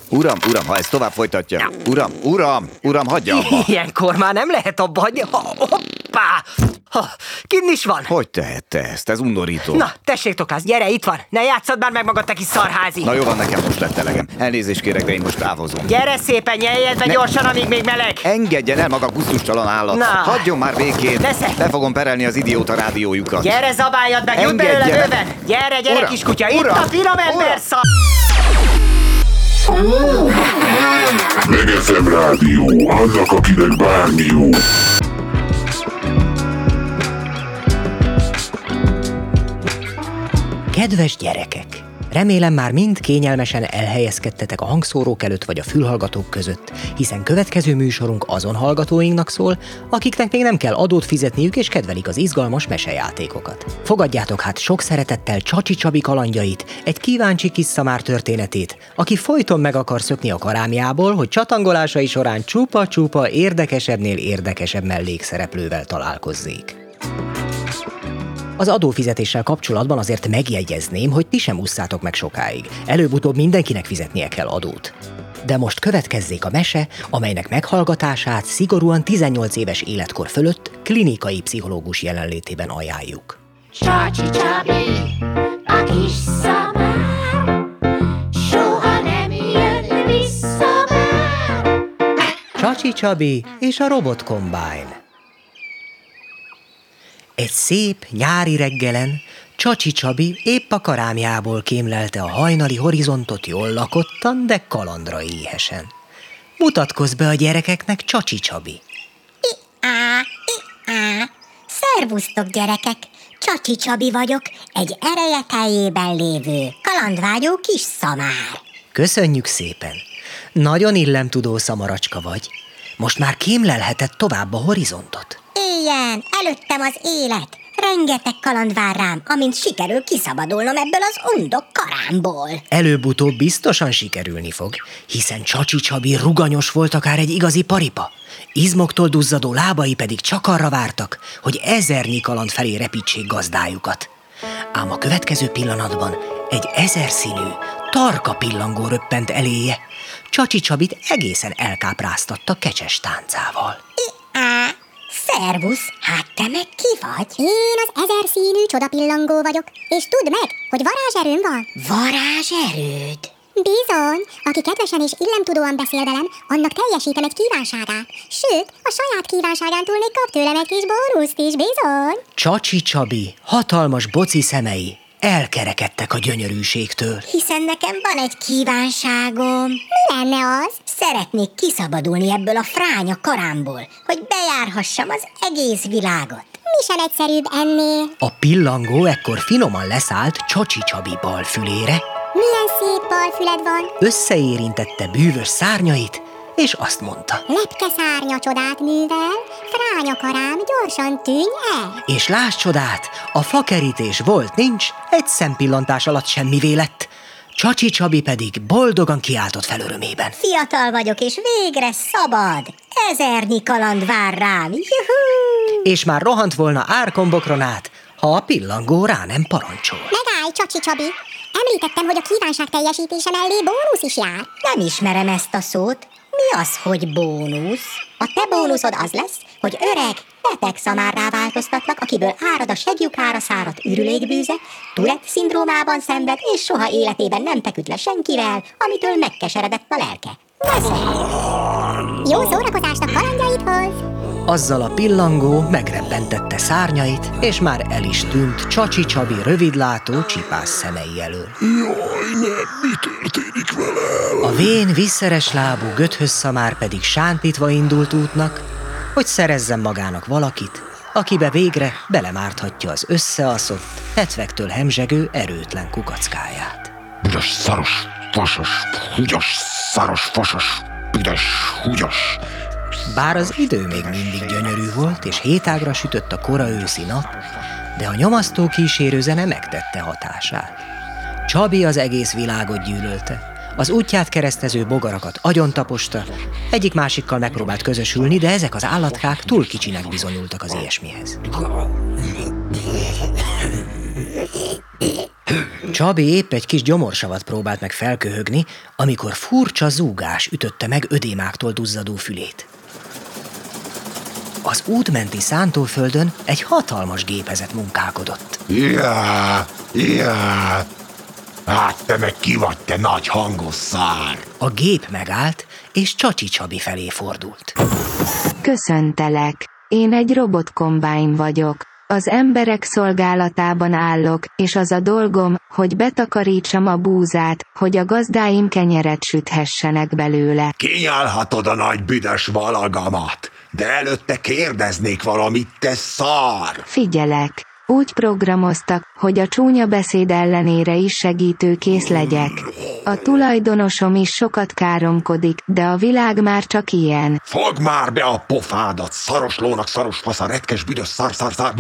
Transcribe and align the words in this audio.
Uram, 0.10 0.38
uram, 0.50 0.66
ha 0.68 0.78
ezt 0.78 0.90
tovább 0.90 1.12
folytatja. 1.12 1.70
Uram, 1.90 2.12
uram, 2.24 2.70
uram, 2.82 3.08
hagyja 3.08 3.36
abba. 3.38 3.64
Ilyenkor 3.66 4.16
már 4.16 4.34
nem 4.34 4.52
lehet 4.52 4.80
abba 4.80 5.02
hagyni. 5.02 5.22
Ha, 5.32 5.54
hoppá! 5.58 6.44
Ha, 6.90 7.06
kinn 7.44 7.70
is 7.72 7.86
van. 7.86 8.04
Hogy 8.08 8.30
tehette 8.30 8.84
ezt? 8.84 9.10
Ez 9.10 9.20
undorító. 9.20 9.76
Na, 9.76 9.92
tessék, 10.04 10.34
Tokász, 10.34 10.64
gyere, 10.64 10.90
itt 10.90 11.06
van. 11.06 11.20
Ne 11.30 11.44
játszad 11.44 11.80
már 11.80 11.92
meg 11.92 12.06
magad, 12.06 12.26
te 12.26 12.34
kis 12.34 12.46
szarházi. 12.46 13.04
Na 13.04 13.14
jó 13.14 13.24
van, 13.24 13.38
nekem 13.38 13.62
most 13.64 13.80
lett 13.80 13.98
elegem. 13.98 14.28
Elnézést 14.38 14.82
kérek, 14.82 15.04
de 15.06 15.12
én 15.14 15.22
most 15.24 15.38
távozom. 15.38 15.86
Gyere 15.88 16.18
szépen, 16.18 16.58
nyeljed 16.58 16.98
be 16.98 17.06
Ne- 17.06 17.14
gyorsan, 17.14 17.46
amíg 17.46 17.68
még 17.68 17.84
meleg. 17.84 18.20
Engedjen 18.24 18.80
el 18.80 18.88
maga 18.88 19.08
gusztustalan 19.10 19.68
állat. 19.68 19.96
Na. 19.98 20.06
Hagyjon 20.06 20.58
már 20.58 20.76
békén. 20.76 21.20
Nesze. 21.22 21.50
Be 21.58 21.70
fogom 21.70 21.94
perelni 21.94 22.26
az 22.26 22.36
idióta 22.36 22.76
rádiójukat. 22.76 23.42
Gyere, 23.42 23.72
zabáljad 23.74 24.26
meg, 24.26 24.42
jut 24.42 24.56
belőle 24.56 24.86
bőven. 24.86 25.28
Gyere, 25.46 25.82
gyere, 25.82 25.96
Uram, 25.98 26.10
kiskutya, 26.10 26.50
itt 26.50 26.60
uram, 26.60 26.78
a 26.78 26.82
finom 26.82 27.18
ember 27.18 27.36
uram. 27.36 27.58
szar. 27.68 27.82
Megeszem 31.50 32.08
rádió, 32.08 32.90
annak 32.90 33.32
akinek 33.32 33.76
bármi 33.76 34.24
jó. 34.24 34.50
Kedves 40.72 41.16
gyerekek! 41.18 41.85
Remélem 42.16 42.54
már 42.54 42.72
mind 42.72 43.00
kényelmesen 43.00 43.64
elhelyezkedtetek 43.64 44.62
a 44.62 44.66
hangszórók 44.66 45.24
előtt 45.24 45.44
vagy 45.44 45.60
a 45.60 45.64
fülhallgatók 45.64 46.30
között, 46.30 46.72
hiszen 46.98 47.24
következő 47.24 47.76
műsorunk 47.76 48.26
azon 48.28 48.56
hallgatóinknak 48.56 49.30
szól, 49.30 49.58
akiknek 49.90 50.32
még 50.32 50.42
nem 50.42 50.58
kell 50.58 50.74
adót 50.74 51.06
fizetniük 51.06 51.56
és 51.56 51.68
kedvelik 51.68 52.08
az 52.08 52.18
izgalmas 52.18 52.68
mesejátékokat. 52.68 53.66
Fogadjátok 53.84 54.42
hát 54.42 54.58
sok 54.58 54.82
szeretettel 54.82 55.40
Csacsi 55.40 55.76
Csabi 55.76 56.00
kalandjait, 56.00 56.66
egy 56.86 57.00
kíváncsi 57.00 57.50
kis 57.50 57.66
szamár 57.66 58.02
történetét, 58.02 58.78
aki 58.96 59.16
folyton 59.16 59.60
meg 59.60 59.76
akar 59.76 60.02
szökni 60.02 60.32
a 60.32 60.38
karámjából, 60.38 61.16
hogy 61.16 61.28
csatangolásai 61.28 62.06
során 62.06 62.44
csupa-csupa 62.46 63.30
érdekesebbnél 63.30 64.18
érdekesebb 64.18 64.84
mellékszereplővel 64.84 65.86
találkozzék. 65.86 66.76
Az 68.58 68.68
adófizetéssel 68.68 69.44
kapcsolatban 69.44 69.98
azért 69.98 70.28
megjegyezném, 70.28 71.12
hogy 71.12 71.28
ti 71.28 71.38
sem 71.38 71.60
ússzátok 71.60 72.02
meg 72.02 72.14
sokáig. 72.14 72.70
Előbb-utóbb 72.86 73.36
mindenkinek 73.36 73.86
fizetnie 73.86 74.28
kell 74.28 74.48
adót. 74.48 74.94
De 75.46 75.58
most 75.58 75.80
következzék 75.80 76.46
a 76.46 76.50
mese, 76.50 76.88
amelynek 77.10 77.50
meghallgatását 77.50 78.46
szigorúan 78.46 79.04
18 79.04 79.56
éves 79.56 79.82
életkor 79.82 80.28
fölött 80.28 80.72
klinikai 80.84 81.42
pszichológus 81.42 82.04
jelenlétében 82.04 82.70
ajánljuk. 82.70 83.40
Csacsi 83.72 84.30
Csabi, 84.30 84.84
a 85.66 85.84
kis 85.84 86.12
szamár, 86.42 87.66
soha 88.50 89.02
nem 89.02 89.32
jön 89.32 90.06
vissza 90.06 90.86
már. 90.90 91.84
Csacsi 92.58 92.94
Csabi 92.94 93.46
és 93.60 93.80
a 93.80 93.88
Robot 93.88 94.24
Combine. 94.24 95.05
Egy 97.36 97.52
szép 97.52 98.06
nyári 98.10 98.56
reggelen 98.56 99.22
Csacsi 99.56 99.92
Csabi 99.92 100.40
épp 100.44 100.72
a 100.72 100.82
karámjából 100.82 101.64
kémlelte 101.64 102.22
a 102.22 102.30
hajnali 102.30 102.76
horizontot 102.76 103.48
jól 103.48 103.74
lakottan, 103.74 104.48
de 104.48 104.66
kalandra 104.68 105.22
éhesen. 105.22 105.86
Mutatkozz 106.58 107.14
be 107.14 107.28
a 107.28 107.34
gyerekeknek, 107.34 108.02
Csacsi 108.02 108.40
Csabi. 108.40 108.82
Á, 109.80 110.22
á, 110.86 111.30
Szervusztok, 111.68 112.48
gyerekek! 112.48 112.98
Csacsi 113.40 113.76
Csabi 113.76 114.12
vagyok, 114.12 114.42
egy 114.74 114.98
ereje 115.02 115.42
teljében 115.48 116.16
lévő, 116.16 116.68
kalandvágyó 116.84 117.60
kis 117.62 117.82
szamár. 117.82 118.62
Köszönjük 118.92 119.46
szépen. 119.46 119.94
Nagyon 120.52 120.96
illemtudó 120.96 121.58
szamaracska 121.58 122.22
vagy. 122.22 122.50
Most 122.98 123.20
már 123.20 123.38
kémlelheted 123.38 124.10
tovább 124.18 124.54
a 124.54 124.58
horizontot. 124.58 125.44
Éljen, 125.56 126.24
előttem 126.42 126.82
az 126.82 126.96
élet. 127.04 127.58
Rengeteg 127.76 128.34
kaland 128.42 128.74
vár 128.74 128.96
rám, 128.96 129.22
amint 129.26 129.56
sikerül 129.56 130.04
kiszabadulnom 130.04 130.78
ebből 130.78 131.02
az 131.02 131.18
undok 131.36 131.66
karámból. 131.72 132.50
Előbb-utóbb 132.70 133.36
biztosan 133.38 133.92
sikerülni 133.92 134.52
fog, 134.52 134.74
hiszen 135.08 135.44
Csacsi 135.44 135.78
Csabi 135.78 136.16
ruganyos 136.16 136.72
volt 136.72 136.94
akár 136.94 137.20
egy 137.20 137.30
igazi 137.30 137.62
paripa. 137.62 138.12
Izmoktól 138.54 139.08
duzzadó 139.08 139.54
lábai 139.54 139.94
pedig 139.94 140.22
csak 140.22 140.48
arra 140.48 140.70
vártak, 140.70 141.20
hogy 141.42 141.62
ezernyi 141.64 142.20
kaland 142.20 142.50
felé 142.50 142.76
repítsék 142.76 143.28
gazdájukat. 143.28 144.10
Ám 144.74 144.92
a 144.92 144.98
következő 144.98 145.48
pillanatban 145.48 146.16
egy 146.50 146.70
ezerszínű, 146.76 147.50
tarka 147.90 148.34
pillangó 148.34 148.88
röppent 148.88 149.30
eléje. 149.30 149.78
Csacsi 150.30 150.60
Csabit 150.60 150.98
egészen 151.10 151.54
elkápráztatta 151.58 152.54
kecses 152.54 153.00
táncával. 153.00 153.78
Á, 154.32 154.75
szervusz, 155.38 155.86
hát 156.02 156.26
te 156.36 156.48
meg 156.48 156.68
ki 156.82 156.92
vagy? 157.06 157.30
Én 157.38 157.78
az 157.84 157.90
ezer 158.04 158.26
színű 158.34 158.64
csodapillangó 158.66 159.42
vagyok, 159.42 159.66
és 159.96 160.04
tudd 160.14 160.28
meg, 160.38 160.50
hogy 160.70 160.82
varázserőm 160.90 161.42
van. 161.50 161.62
Varázserőd? 161.94 163.22
Bizony, 163.70 164.22
aki 164.44 164.62
kedvesen 164.62 165.02
és 165.02 165.12
illemtudóan 165.18 165.76
beszél 165.76 166.04
velem, 166.04 166.28
annak 166.48 166.72
teljesítem 166.80 167.24
egy 167.24 167.38
kívánságát. 167.40 168.08
Sőt, 168.42 168.68
a 168.90 168.92
saját 168.98 169.26
kívánságán 169.32 169.84
túl 169.86 169.98
még 169.98 170.12
kap 170.18 170.30
tőlem 170.32 170.56
egy 170.56 170.68
kis 170.68 170.86
bónuszt 170.92 171.40
is, 171.40 171.54
bizony. 171.64 172.18
Csacsi 172.34 172.82
Csabi 172.82 173.34
hatalmas 173.44 174.06
boci 174.08 174.42
szemei 174.42 174.98
elkerekedtek 175.20 176.14
a 176.14 176.18
gyönyörűségtől. 176.18 177.18
Hiszen 177.32 177.62
nekem 177.62 177.96
van 178.04 178.24
egy 178.24 178.38
kívánságom. 178.38 179.68
Mi 179.70 180.16
lenne 180.16 180.42
az? 180.66 180.85
Szeretnék 181.00 181.54
kiszabadulni 181.56 182.32
ebből 182.32 182.58
a 182.58 182.64
fránya 182.64 183.18
karámból, 183.22 183.88
hogy 184.06 184.28
bejárhassam 184.28 185.10
az 185.10 185.24
egész 185.42 185.86
világot. 185.86 186.44
Mi 186.64 186.84
sem 186.88 187.00
egyszerűbb 187.00 187.46
ennél. 187.54 188.04
A 188.20 188.30
pillangó 188.40 189.06
ekkor 189.06 189.40
finoman 189.40 189.88
leszállt 189.88 190.36
Csacsi 190.48 190.80
Csabi 190.86 191.18
bal 191.22 191.44
fülére, 191.44 192.02
Milyen 192.34 192.68
szép 192.80 193.10
balfüled 193.10 193.62
van. 193.64 193.86
összeérintette 194.00 195.08
bűvös 195.08 195.48
szárnyait, 195.48 196.22
és 196.56 196.74
azt 196.74 197.02
mondta. 197.02 197.36
Lepke 197.48 197.86
szárnya 197.98 198.40
csodát 198.40 198.80
művel, 198.80 199.32
fránya 199.72 200.16
karám, 200.16 200.58
gyorsan 200.66 201.24
tűnj 201.24 201.44
el. 201.82 202.04
És 202.06 202.28
láss 202.28 202.56
csodát, 202.56 203.10
a 203.34 203.42
fakerítés 203.42 204.20
volt, 204.20 204.56
nincs, 204.56 204.88
egy 205.10 205.28
szempillantás 205.28 206.08
alatt 206.08 206.26
semmivé 206.26 206.74
lett. 206.74 207.08
Csacsi 207.56 207.90
Csabi 207.90 208.22
pedig 208.22 208.62
boldogan 208.62 209.20
kiáltott 209.20 209.66
fel 209.66 209.80
örömében. 209.80 210.32
Fiatal 210.32 210.92
vagyok, 210.92 211.20
és 211.20 211.40
végre 211.44 211.90
szabad. 211.92 212.74
Ezernyi 213.12 213.64
kaland 213.64 214.06
vár 214.06 214.38
rám. 214.38 214.72
Juhú! 214.72 215.82
És 215.84 216.04
már 216.04 216.22
rohant 216.22 216.54
volna 216.54 216.86
árkombokron 216.88 217.62
át, 217.62 217.92
ha 218.18 218.36
a 218.36 218.40
pillangó 218.40 219.06
rá 219.06 219.26
nem 219.26 219.46
parancsol. 219.48 220.00
Megállj, 220.00 220.52
Csacsi 220.54 220.80
Csabi! 220.80 221.08
Említettem, 221.64 222.06
hogy 222.06 222.18
a 222.24 222.28
kívánság 222.28 222.70
teljesítése 222.70 223.30
mellé 223.32 223.62
bónusz 223.64 224.02
is 224.02 224.18
jár. 224.18 224.48
Nem 224.74 224.86
ismerem 224.86 225.28
ezt 225.28 225.54
a 225.54 225.62
szót. 225.62 226.08
Mi 226.32 226.60
az, 226.60 226.70
hogy 226.84 227.14
bónusz? 227.14 227.88
A 228.18 228.32
te 228.36 228.46
bónuszod 228.50 228.94
az 229.04 229.12
lesz, 229.12 229.38
hogy 229.60 229.78
öreg, 229.94 230.16
beteg 230.50 230.78
szamárrá 230.78 231.30
változtatlak, 231.30 232.00
akiből 232.00 232.36
árad 232.54 232.70
a 232.70 232.76
segjukára 232.76 233.40
száradt 233.40 233.86
ürülékbűze, 233.86 234.54
Tourette 234.94 235.28
szindrómában 235.28 236.00
szenved, 236.00 236.38
és 236.54 236.64
soha 236.64 236.90
életében 236.92 237.42
nem 237.42 237.62
feküdt 237.62 237.88
le 237.88 237.98
senkivel, 237.98 238.64
amitől 238.78 239.16
megkeseredett 239.16 239.86
a 239.90 239.98
lelke. 239.98 240.44
Jó 242.30 242.42
szórakozást 242.52 243.02
a 243.02 243.12
kalandjaidhoz! 243.14 244.14
Azzal 244.48 244.82
a 244.82 244.90
pillangó 244.90 245.60
megrebbentette 245.70 246.58
szárnyait, 246.58 247.32
és 247.40 247.60
már 247.60 247.86
el 247.90 248.04
is 248.04 248.24
tűnt 248.24 248.68
Csacsi 248.68 249.06
Csabi 249.06 249.36
rövidlátó 249.44 250.22
csipás 250.22 250.70
szemei 250.70 251.22
elől. 251.22 251.48
Jaj, 251.60 252.32
nem, 252.34 252.68
mi 252.82 252.96
történik 253.02 253.72
velem? 253.76 254.44
A 254.44 254.56
vén, 254.56 254.94
visszeres 254.94 255.54
lábú 255.54 255.86
göthösszamár 255.96 256.78
pedig 256.78 257.04
sántítva 257.04 257.70
indult 257.70 258.14
útnak, 258.14 258.62
hogy 259.16 259.26
szerezzen 259.26 259.80
magának 259.80 260.26
valakit, 260.26 260.84
akibe 261.14 261.50
végre 261.50 261.94
belemárthatja 262.08 262.92
az 262.92 263.06
összeaszott, 263.08 264.02
hetvektől 264.16 264.68
hemzsegő 264.68 265.30
erőtlen 265.32 265.90
kukackáját. 265.90 266.94
Büdös, 267.22 267.50
szaros, 267.50 268.08
fasos, 268.32 268.70
húgyos, 269.16 269.46
szaros, 269.92 270.22
fasos, 270.22 270.82
büdös, 271.12 271.42
húgyos. 271.84 272.38
Bár 273.16 273.36
az 273.36 273.54
idő 273.58 273.88
még 273.88 274.04
mindig 274.04 274.46
gyönyörű 274.48 274.92
volt, 274.96 275.26
és 275.26 275.42
hétágra 275.42 275.94
sütött 275.94 276.32
a 276.32 276.40
kora 276.40 276.70
őszi 276.70 277.04
nap, 277.04 277.28
de 277.98 278.08
a 278.08 278.16
nyomasztó 278.16 278.68
kísérő 278.68 279.22
zene 279.22 279.46
megtette 279.46 280.00
hatását. 280.00 280.74
Csabi 281.48 281.86
az 281.86 281.98
egész 281.98 282.34
világot 282.34 282.84
gyűlölte. 282.84 283.55
Az 283.78 283.90
útját 283.90 284.30
keresztező 284.30 284.86
bogarakat 284.86 285.40
agyon 285.42 285.74
taposta, 285.74 286.24
egyik 286.72 286.94
másikkal 286.94 287.40
megpróbált 287.40 287.82
közösülni, 287.82 288.38
de 288.38 288.50
ezek 288.50 288.76
az 288.76 288.84
állatkák 288.84 289.44
túl 289.44 289.68
kicsinek 289.68 290.08
bizonyultak 290.08 290.64
az 290.64 290.74
ilyesmihez. 290.74 291.40
Csabi 295.92 296.24
épp 296.24 296.54
egy 296.54 296.66
kis 296.66 296.82
gyomorsavat 296.82 297.44
próbált 297.44 297.82
meg 297.82 297.92
felköhögni, 297.92 298.66
amikor 298.96 299.34
furcsa 299.34 299.90
zúgás 299.90 300.48
ütötte 300.52 300.88
meg 300.88 301.06
ödémáktól 301.10 301.72
duzzadó 301.72 302.16
fülét. 302.16 302.68
Az 304.62 304.84
útmenti 304.86 305.40
szántóföldön 305.40 306.34
egy 306.46 306.62
hatalmas 306.62 307.24
gépezet 307.24 307.74
munkálkodott. 307.74 308.60
Ja, 308.68 309.66
ja. 309.94 310.86
Hát 311.66 312.06
te 312.06 312.18
meg 312.18 312.34
ki 312.40 312.56
vagy, 312.56 312.78
te 312.78 312.98
nagy 312.98 313.28
hangos 313.28 313.76
szár. 313.76 314.38
A 314.58 314.70
gép 314.70 315.08
megállt, 315.10 315.68
és 315.94 316.16
Csacsi 316.16 316.46
Csabi 316.46 316.80
felé 316.80 317.10
fordult. 317.10 317.74
Köszöntelek. 318.62 319.66
Én 319.88 320.14
egy 320.14 320.34
robotkombány 320.34 321.36
vagyok. 321.36 321.76
Az 322.08 322.28
emberek 322.28 322.84
szolgálatában 322.84 323.94
állok, 323.94 324.46
és 324.56 324.76
az 324.76 324.92
a 324.92 325.00
dolgom, 325.00 325.56
hogy 325.68 325.96
betakarítsam 325.96 326.88
a 326.88 326.96
búzát, 326.96 327.66
hogy 327.80 327.98
a 327.98 328.06
gazdáim 328.06 328.68
kenyeret 328.68 329.24
süthessenek 329.24 330.16
belőle. 330.16 330.74
Kinyálhatod 330.78 331.68
a 331.68 331.76
nagy 331.76 332.04
büdös 332.04 332.46
valagamat, 332.46 333.52
de 333.72 333.90
előtte 333.92 334.36
kérdeznék 334.42 335.24
valamit, 335.24 335.68
te 335.80 335.94
szar. 335.94 336.84
Figyelek. 336.84 337.66
Úgy 337.88 338.14
programoztak, 338.14 339.04
hogy 339.16 339.40
a 339.40 339.48
csúnya 339.48 339.86
beszéd 339.86 340.32
ellenére 340.32 340.96
is 340.96 341.14
segítőkész 341.14 342.08
legyek. 342.08 342.52
A 343.04 343.16
tulajdonosom 343.16 344.16
is 344.16 344.30
sokat 344.30 344.74
káromkodik, 344.74 345.60
de 345.66 345.84
a 345.84 345.96
világ 345.96 346.42
már 346.42 346.66
csak 346.66 346.92
ilyen. 346.92 347.42
Fogd 347.44 347.82
már 347.82 348.14
be 348.14 348.24
a 348.24 348.44
pofádat, 348.48 349.12
szaros 349.12 349.60
lónak 349.60 349.88
szaros 349.88 350.18
fasz, 350.18 350.40
a 350.40 350.46
retkes 350.46 350.84
büdös 350.84 351.08
szar, 351.08 351.34
szar, 351.34 351.54
szar. 351.54 351.74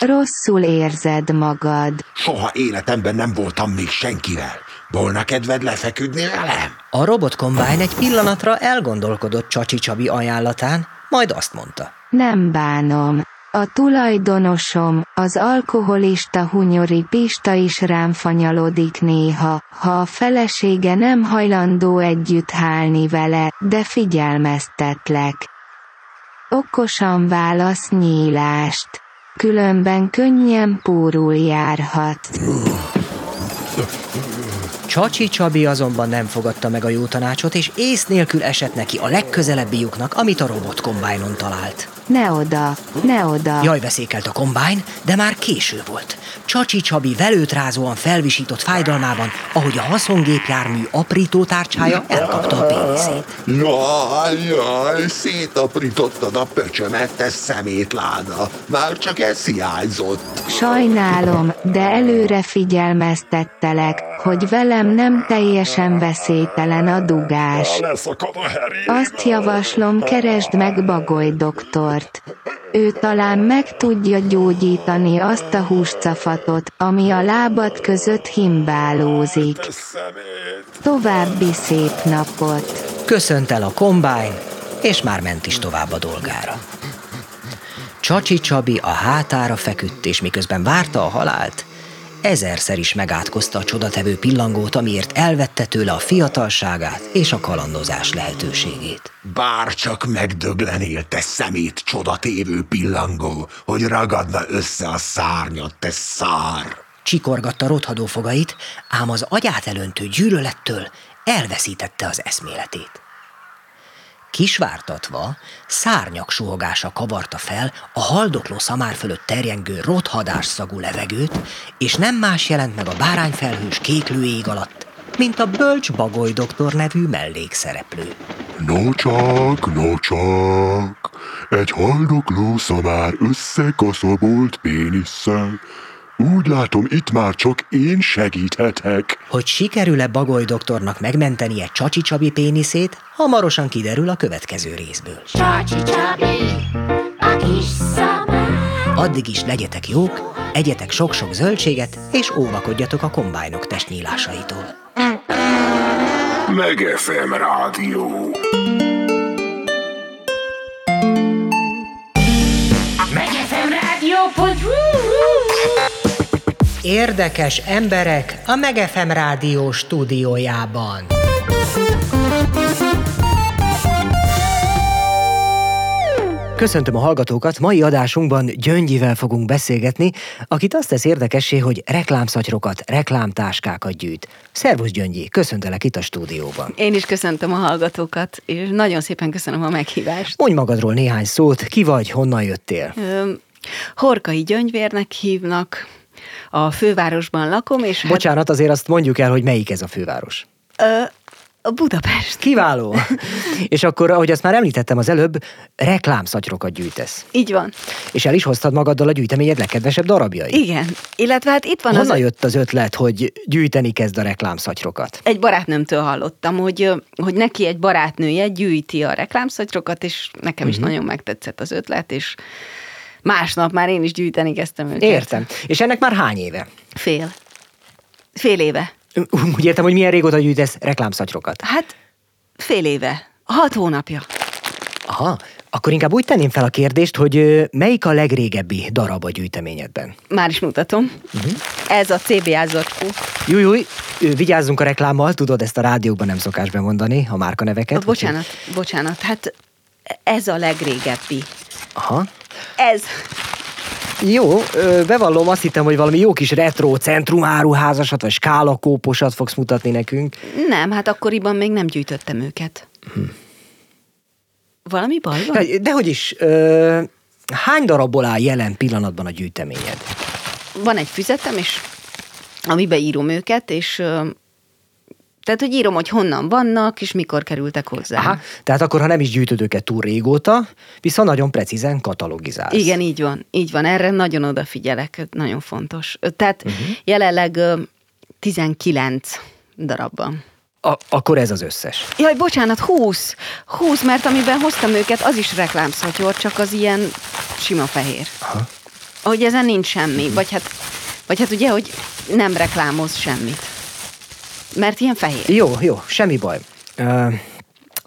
Rosszul 0.00 0.62
érzed 0.62 1.34
magad. 1.34 1.92
Soha 2.12 2.50
életemben 2.52 3.14
nem 3.14 3.32
voltam 3.34 3.70
még 3.70 3.88
senkivel. 3.88 4.52
Volna 4.90 5.24
kedved 5.24 5.62
lefeküdni 5.62 6.26
velem? 6.26 6.72
A 6.90 7.04
robotkombány 7.04 7.80
egy 7.80 7.94
pillanatra 7.94 8.56
elgondolkodott 8.56 9.48
Csacsi 9.48 9.78
Csabi 9.78 10.08
ajánlatán, 10.08 10.86
majd 11.08 11.30
azt 11.30 11.54
mondta. 11.54 11.92
Nem 12.10 12.52
bánom. 12.52 13.22
A 13.58 13.66
tulajdonosom, 13.72 15.02
az 15.14 15.36
alkoholista 15.36 16.46
hunyori 16.46 17.04
Pista 17.10 17.52
is 17.52 17.80
rám 17.80 18.12
fanyalodik 18.12 19.00
néha, 19.00 19.62
ha 19.70 20.00
a 20.00 20.04
felesége 20.04 20.94
nem 20.94 21.22
hajlandó 21.22 21.98
együtt 21.98 22.50
hálni 22.50 23.08
vele, 23.08 23.52
de 23.58 23.84
figyelmeztetlek. 23.84 25.34
Okosan 26.48 27.28
válasz 27.28 27.88
nyílást. 27.90 28.88
Különben 29.36 30.10
könnyen 30.10 30.80
pórul 30.82 31.34
járhat. 31.34 32.28
Csacsi 34.88 35.28
Csabi 35.28 35.66
azonban 35.66 36.08
nem 36.08 36.26
fogadta 36.26 36.68
meg 36.68 36.84
a 36.84 36.88
jó 36.88 37.06
tanácsot, 37.06 37.54
és 37.54 37.70
ész 37.74 38.06
nélkül 38.06 38.42
esett 38.42 38.74
neki 38.74 38.98
a 38.98 39.06
legközelebbi 39.06 39.78
lyuknak, 39.78 40.14
amit 40.14 40.40
a 40.40 40.46
robot 40.46 40.80
kombájnon 40.80 41.34
talált. 41.36 41.88
Ne 42.06 42.32
oda, 42.32 42.76
ne 43.02 43.24
oda. 43.24 43.60
Jaj, 43.62 43.80
veszékelt 43.80 44.26
a 44.26 44.32
kombájn, 44.32 44.84
de 45.04 45.16
már 45.16 45.34
késő 45.34 45.82
volt. 45.86 46.18
Csacsi 46.44 46.80
Csabi 46.80 47.14
velőt 47.18 47.52
rázóan 47.52 47.94
felvisított 47.94 48.60
fájdalmában, 48.60 49.30
ahogy 49.52 49.78
a 49.78 49.82
haszongépjármű 49.82 50.82
aprító 50.90 51.44
tárcsája 51.44 52.04
elkapta 52.08 52.56
a 52.56 52.66
péniszét. 52.66 53.24
Jaj, 53.44 54.42
jaj, 54.46 55.08
szétaprítottad 55.08 56.36
a 56.36 56.46
pöcsömet, 56.54 57.10
te 57.16 57.28
szemétláda. 57.28 58.50
Már 58.66 58.98
csak 58.98 59.18
ez 59.18 59.44
hiányzott. 59.44 60.42
Sajnálom, 60.48 61.52
de 61.62 61.80
előre 61.80 62.42
figyelmeztettelek, 62.42 64.07
hogy 64.18 64.48
velem 64.48 64.86
nem 64.86 65.24
teljesen 65.28 65.98
veszélytelen 65.98 66.88
a 66.88 67.00
dugás. 67.00 67.80
Azt 68.86 69.22
javaslom, 69.24 70.00
keresd 70.00 70.54
meg 70.54 70.84
Bagoly 70.84 71.30
doktort. 71.30 72.22
Ő 72.72 72.90
talán 72.90 73.38
meg 73.38 73.76
tudja 73.76 74.18
gyógyítani 74.18 75.18
azt 75.18 75.54
a 75.54 75.62
húscafatot, 75.62 76.72
ami 76.76 77.10
a 77.10 77.22
lábad 77.22 77.80
között 77.80 78.26
himbálózik. 78.26 79.58
További 80.82 81.52
szép 81.52 82.02
napot! 82.04 82.84
Köszönt 83.04 83.50
el 83.50 83.62
a 83.62 83.72
kombájn, 83.74 84.32
és 84.82 85.02
már 85.02 85.20
ment 85.20 85.46
is 85.46 85.58
tovább 85.58 85.92
a 85.92 85.98
dolgára. 85.98 86.54
Csacsi 88.00 88.38
Csabi 88.38 88.80
a 88.82 88.90
hátára 88.90 89.56
feküdt, 89.56 90.06
és 90.06 90.20
miközben 90.20 90.62
várta 90.62 91.04
a 91.04 91.08
halált, 91.08 91.64
ezerszer 92.20 92.78
is 92.78 92.94
megátkozta 92.94 93.58
a 93.58 93.64
csodatevő 93.64 94.18
pillangót, 94.18 94.74
amiért 94.74 95.18
elvette 95.18 95.64
tőle 95.64 95.92
a 95.92 95.98
fiatalságát 95.98 97.10
és 97.12 97.32
a 97.32 97.40
kalandozás 97.40 98.12
lehetőségét. 98.12 99.12
Bár 99.34 99.74
csak 99.74 100.06
megdöglenél, 100.06 101.02
te 101.02 101.20
szemét 101.20 101.78
csodatévő 101.84 102.62
pillangó, 102.62 103.48
hogy 103.64 103.86
ragadna 103.86 104.40
össze 104.48 104.88
a 104.88 104.98
szárnyat, 104.98 105.74
te 105.78 105.90
szár. 105.90 106.76
Csikorgatta 107.02 107.66
rothadó 107.66 108.06
fogait, 108.06 108.56
ám 108.88 109.10
az 109.10 109.26
agyát 109.28 109.66
elöntő 109.66 110.08
gyűlölettől 110.08 110.88
elveszítette 111.24 112.06
az 112.06 112.24
eszméletét. 112.24 112.90
Kisvártatva, 114.30 115.36
szárnyak 115.66 116.30
suhogása 116.30 116.92
kavarta 116.92 117.38
fel 117.38 117.72
a 117.92 118.00
haldokló 118.00 118.58
szamár 118.58 118.94
fölött 118.94 119.22
terjengő 119.26 119.80
rothadás 119.80 120.46
szagú 120.46 120.80
levegőt, 120.80 121.38
és 121.78 121.94
nem 121.94 122.14
más 122.16 122.48
jelent 122.48 122.76
meg 122.76 122.88
a 122.88 122.96
bárányfelhős 122.98 123.78
kéklő 123.78 124.24
ég 124.24 124.48
alatt, 124.48 124.86
mint 125.18 125.38
a 125.38 125.46
Bölcs 125.46 125.92
Bagoly 125.92 126.32
doktor 126.32 126.72
nevű 126.72 127.06
mellékszereplő. 127.06 128.14
No 128.66 128.94
csak, 128.94 129.74
no 129.74 129.98
csak, 129.98 131.10
egy 131.50 131.70
haldokló 131.70 132.56
szamár 132.56 133.14
összekaszabolt 133.20 134.56
pénisszel. 134.56 135.60
Úgy 136.20 136.46
látom, 136.46 136.84
itt 136.88 137.10
már 137.10 137.34
csak 137.34 137.66
én 137.68 138.00
segíthetek. 138.00 139.18
Hogy 139.28 139.46
sikerül-e 139.46 140.06
Bagoly 140.06 140.44
doktornak 140.44 141.00
megmentenie 141.00 141.70
Csacsi 141.72 142.00
Csabi 142.00 142.30
péniszét, 142.30 142.96
hamarosan 143.14 143.68
kiderül 143.68 144.08
a 144.08 144.16
következő 144.16 144.74
részből. 144.74 145.22
Csacsi 145.32 145.82
Csabi, 145.82 146.36
a 147.18 147.36
kis 147.36 147.64
szamár. 147.94 148.92
Addig 148.96 149.28
is 149.28 149.44
legyetek 149.44 149.88
jók, 149.88 150.34
egyetek 150.52 150.90
sok-sok 150.90 151.32
zöldséget, 151.32 151.98
és 152.12 152.30
óvakodjatok 152.36 153.02
a 153.02 153.10
kombájnok 153.10 153.66
testnyílásaitól. 153.66 154.64
Megefem 156.54 157.32
rádió. 157.32 158.36
Megefem 163.14 163.68
rádió.hu 163.68 165.47
Érdekes 166.88 167.58
emberek 167.58 168.42
a 168.46 168.54
Megefem 168.54 169.10
rádió 169.10 169.72
stúdiójában. 169.72 171.06
Köszöntöm 176.56 176.96
a 176.96 176.98
hallgatókat, 176.98 177.58
mai 177.58 177.82
adásunkban 177.82 178.46
Gyöngyivel 178.46 179.14
fogunk 179.14 179.44
beszélgetni, 179.46 180.10
akit 180.46 180.74
azt 180.74 180.88
tesz 180.88 181.04
érdekessé, 181.04 181.58
hogy 181.58 181.82
reklámszatyrokat, 181.86 182.90
reklámtáskákat 182.90 183.96
gyűjt. 183.96 184.28
Szervusz 184.52 184.90
Gyöngyi, 184.90 185.28
köszöntelek 185.28 185.84
itt 185.84 185.96
a 185.96 186.00
stúdióban. 186.00 186.72
Én 186.76 186.94
is 186.94 187.04
köszöntöm 187.04 187.52
a 187.52 187.56
hallgatókat, 187.56 188.42
és 188.46 188.68
nagyon 188.70 189.00
szépen 189.00 189.30
köszönöm 189.30 189.62
a 189.62 189.68
meghívást. 189.68 190.38
Mondj 190.38 190.54
magadról 190.54 190.92
néhány 190.94 191.24
szót, 191.24 191.62
ki 191.62 191.84
vagy, 191.84 192.10
honnan 192.10 192.42
jöttél? 192.42 192.94
Ö, 192.96 193.30
Horkai 193.96 194.42
Gyöngyvérnek 194.42 195.12
hívnak, 195.12 195.86
a 196.50 196.70
fővárosban 196.70 197.48
lakom, 197.48 197.84
és 197.84 198.02
hát, 198.02 198.10
Bocsánat, 198.10 198.50
azért 198.50 198.70
azt 198.70 198.88
mondjuk 198.88 199.18
el, 199.18 199.30
hogy 199.30 199.42
melyik 199.42 199.70
ez 199.70 199.82
a 199.82 199.86
főváros. 199.86 200.46
ö, 200.78 201.02
a 201.62 201.70
Budapest. 201.70 202.36
Kiváló! 202.38 202.96
És 203.68 203.82
akkor, 203.82 204.10
ahogy 204.10 204.30
azt 204.30 204.42
már 204.42 204.54
említettem 204.54 204.98
az 204.98 205.08
előbb, 205.08 205.36
reklámszatyrokat 205.76 206.72
gyűjtesz. 206.72 207.24
Így 207.30 207.52
van. 207.52 207.72
És 208.12 208.24
el 208.26 208.34
is 208.34 208.42
hoztad 208.44 208.72
magaddal 208.72 209.08
a 209.08 209.12
gyűjteményed 209.12 209.58
legkedvesebb 209.58 210.04
darabjait. 210.04 210.54
Igen. 210.54 210.86
Illetve 211.16 211.50
hát 211.50 211.64
itt 211.64 211.82
van 211.82 211.92
Honnan 211.96 212.10
az... 212.10 212.18
jött 212.18 212.44
az 212.44 212.54
ötlet, 212.54 212.94
hogy 212.94 213.32
gyűjteni 213.44 213.90
kezd 213.92 214.18
a 214.18 214.22
reklámszatyrokat? 214.22 215.20
Egy 215.22 215.38
barátnőmtől 215.38 216.02
hallottam, 216.02 216.56
hogy, 216.58 216.92
hogy 217.22 217.34
neki 217.34 217.66
egy 217.66 217.78
barátnője 217.78 218.48
gyűjti 218.48 219.02
a 219.02 219.12
reklámszatyrokat, 219.12 220.04
és 220.04 220.30
nekem 220.40 220.68
is 220.68 220.76
Mhm. 220.76 220.84
nagyon 220.86 221.04
megtetszett 221.04 221.60
az 221.60 221.70
ötlet, 221.70 222.12
és 222.12 222.34
másnap 223.28 223.72
már 223.72 223.88
én 223.88 224.02
is 224.02 224.12
gyűjteni 224.12 224.52
kezdtem 224.52 224.88
őket. 224.88 225.02
Értem. 225.02 225.46
És 225.66 225.80
ennek 225.80 225.98
már 225.98 226.12
hány 226.12 226.36
éve? 226.36 226.66
Fél. 226.94 227.32
Fél 228.32 228.60
éve. 228.60 228.92
Úgy 229.56 229.64
értem, 229.64 229.84
hogy 229.84 229.92
milyen 229.92 230.10
régóta 230.10 230.38
gyűjtesz 230.38 230.76
reklámszatyrokat. 230.80 231.62
Hát 231.62 231.96
fél 232.56 232.84
éve. 232.84 233.30
Hat 233.44 233.74
hónapja. 233.74 234.22
Aha, 235.06 235.38
akkor 235.70 235.92
inkább 235.92 236.12
úgy 236.12 236.24
tenném 236.24 236.50
fel 236.50 236.64
a 236.64 236.68
kérdést, 236.68 237.16
hogy 237.16 237.64
melyik 237.72 238.04
a 238.04 238.12
legrégebbi 238.12 238.88
darab 238.92 239.24
a 239.24 239.30
gyűjteményedben? 239.30 240.14
Már 240.28 240.48
is 240.48 240.60
mutatom. 240.60 241.10
Uh-huh. 241.34 241.52
Ez 241.88 242.10
a 242.10 242.18
CBA 242.18 242.66
zacskó. 242.66 243.06
Júj, 243.46 243.62
júj, 243.62 243.86
vigyázzunk 244.34 244.80
a 244.80 244.84
reklámmal, 244.84 245.32
tudod, 245.32 245.62
ezt 245.62 245.78
a 245.78 245.80
rádiókban 245.80 246.26
nem 246.26 246.38
szokás 246.38 246.70
bemondani, 246.70 247.26
a 247.30 247.36
márkaneveket. 247.36 247.98
Oh, 247.98 248.04
bocsánat, 248.04 248.46
bocsánat. 248.74 249.20
Hát 249.20 249.54
ez 250.22 250.48
a 250.48 250.56
legrégebbi. 250.56 251.42
Aha. 251.92 252.26
Ez. 252.76 253.02
Jó, 254.22 254.62
bevallom, 255.06 255.48
azt 255.48 255.62
hittem, 255.62 255.84
hogy 255.84 255.96
valami 255.96 256.18
jó 256.18 256.32
kis 256.32 256.50
retro 256.50 256.96
centrumáruházasat, 256.96 258.22
vagy 258.22 258.30
skálakóposat 258.30 259.34
fogsz 259.34 259.54
mutatni 259.54 259.90
nekünk. 259.90 260.36
Nem, 260.68 260.90
hát 260.90 261.08
akkoriban 261.08 261.56
még 261.56 261.70
nem 261.70 261.86
gyűjtöttem 261.86 262.40
őket. 262.40 262.88
Hm. 263.14 263.20
Valami 264.82 265.18
baj 265.20 265.44
van? 265.46 265.62
Ja, 265.66 265.78
De 265.78 265.92
hogy 265.92 266.06
is, 266.06 266.34
ö, 266.38 267.02
hány 267.54 267.84
darabból 267.84 268.24
áll 268.24 268.40
jelen 268.40 268.76
pillanatban 268.76 269.26
a 269.26 269.30
gyűjteményed? 269.30 269.96
Van 270.84 270.96
egy 270.96 271.06
füzetem, 271.06 271.56
és 271.56 271.80
amiben 272.64 272.98
írom 272.98 273.28
őket, 273.28 273.70
és 273.70 274.02
tehát, 275.48 275.62
hogy 275.62 275.72
írom, 275.72 275.94
hogy 275.94 276.08
honnan 276.08 276.48
vannak, 276.48 277.00
és 277.00 277.12
mikor 277.12 277.42
kerültek 277.42 277.88
hozzá. 277.88 278.18
Aha, 278.18 278.38
tehát 278.62 278.80
akkor, 278.80 279.00
ha 279.00 279.06
nem 279.06 279.20
is 279.20 279.30
gyűjtöd 279.30 279.60
őket 279.60 279.84
túl 279.84 280.00
régóta, 280.00 280.68
viszont 281.00 281.28
nagyon 281.28 281.50
precízen 281.50 282.00
katalogizálsz. 282.00 282.72
Igen, 282.72 283.00
így 283.00 283.20
van, 283.20 283.46
így 283.50 283.70
van. 283.70 283.84
Erre 283.84 284.10
nagyon 284.10 284.44
odafigyelek, 284.44 285.26
nagyon 285.30 285.60
fontos. 285.60 286.18
Tehát 286.36 286.62
uh-huh. 286.64 286.86
jelenleg 287.04 287.56
ö, 287.56 287.80
19 288.38 289.40
darabban. 289.76 290.44
A, 290.80 290.96
akkor 291.08 291.38
ez 291.38 291.50
az 291.50 291.62
összes. 291.62 292.04
Jaj, 292.18 292.34
bocsánat, 292.34 292.78
20. 292.78 293.36
20, 293.66 294.02
mert 294.02 294.26
amiben 294.26 294.60
hoztam 294.60 294.90
őket, 294.90 295.20
az 295.20 295.36
is 295.36 295.56
reklámszatyor, 295.56 296.36
csak 296.36 296.58
az 296.58 296.72
ilyen 296.72 297.00
sima 297.58 297.86
fehér. 297.86 298.26
Aha. 298.38 298.68
Hogy 299.22 299.42
ezen 299.42 299.64
nincs 299.64 299.86
semmi, 299.86 300.30
vagy 300.30 300.50
hát, 300.50 300.70
vagy 301.26 301.38
hát 301.38 301.50
ugye, 301.50 301.70
hogy 301.70 301.92
nem 302.34 302.56
reklámoz 302.56 303.16
semmit. 303.16 303.77
Mert 304.78 305.00
ilyen 305.00 305.14
fehér. 305.14 305.48
Jó, 305.48 305.70
jó, 305.80 306.02
semmi 306.06 306.36
baj. 306.36 306.58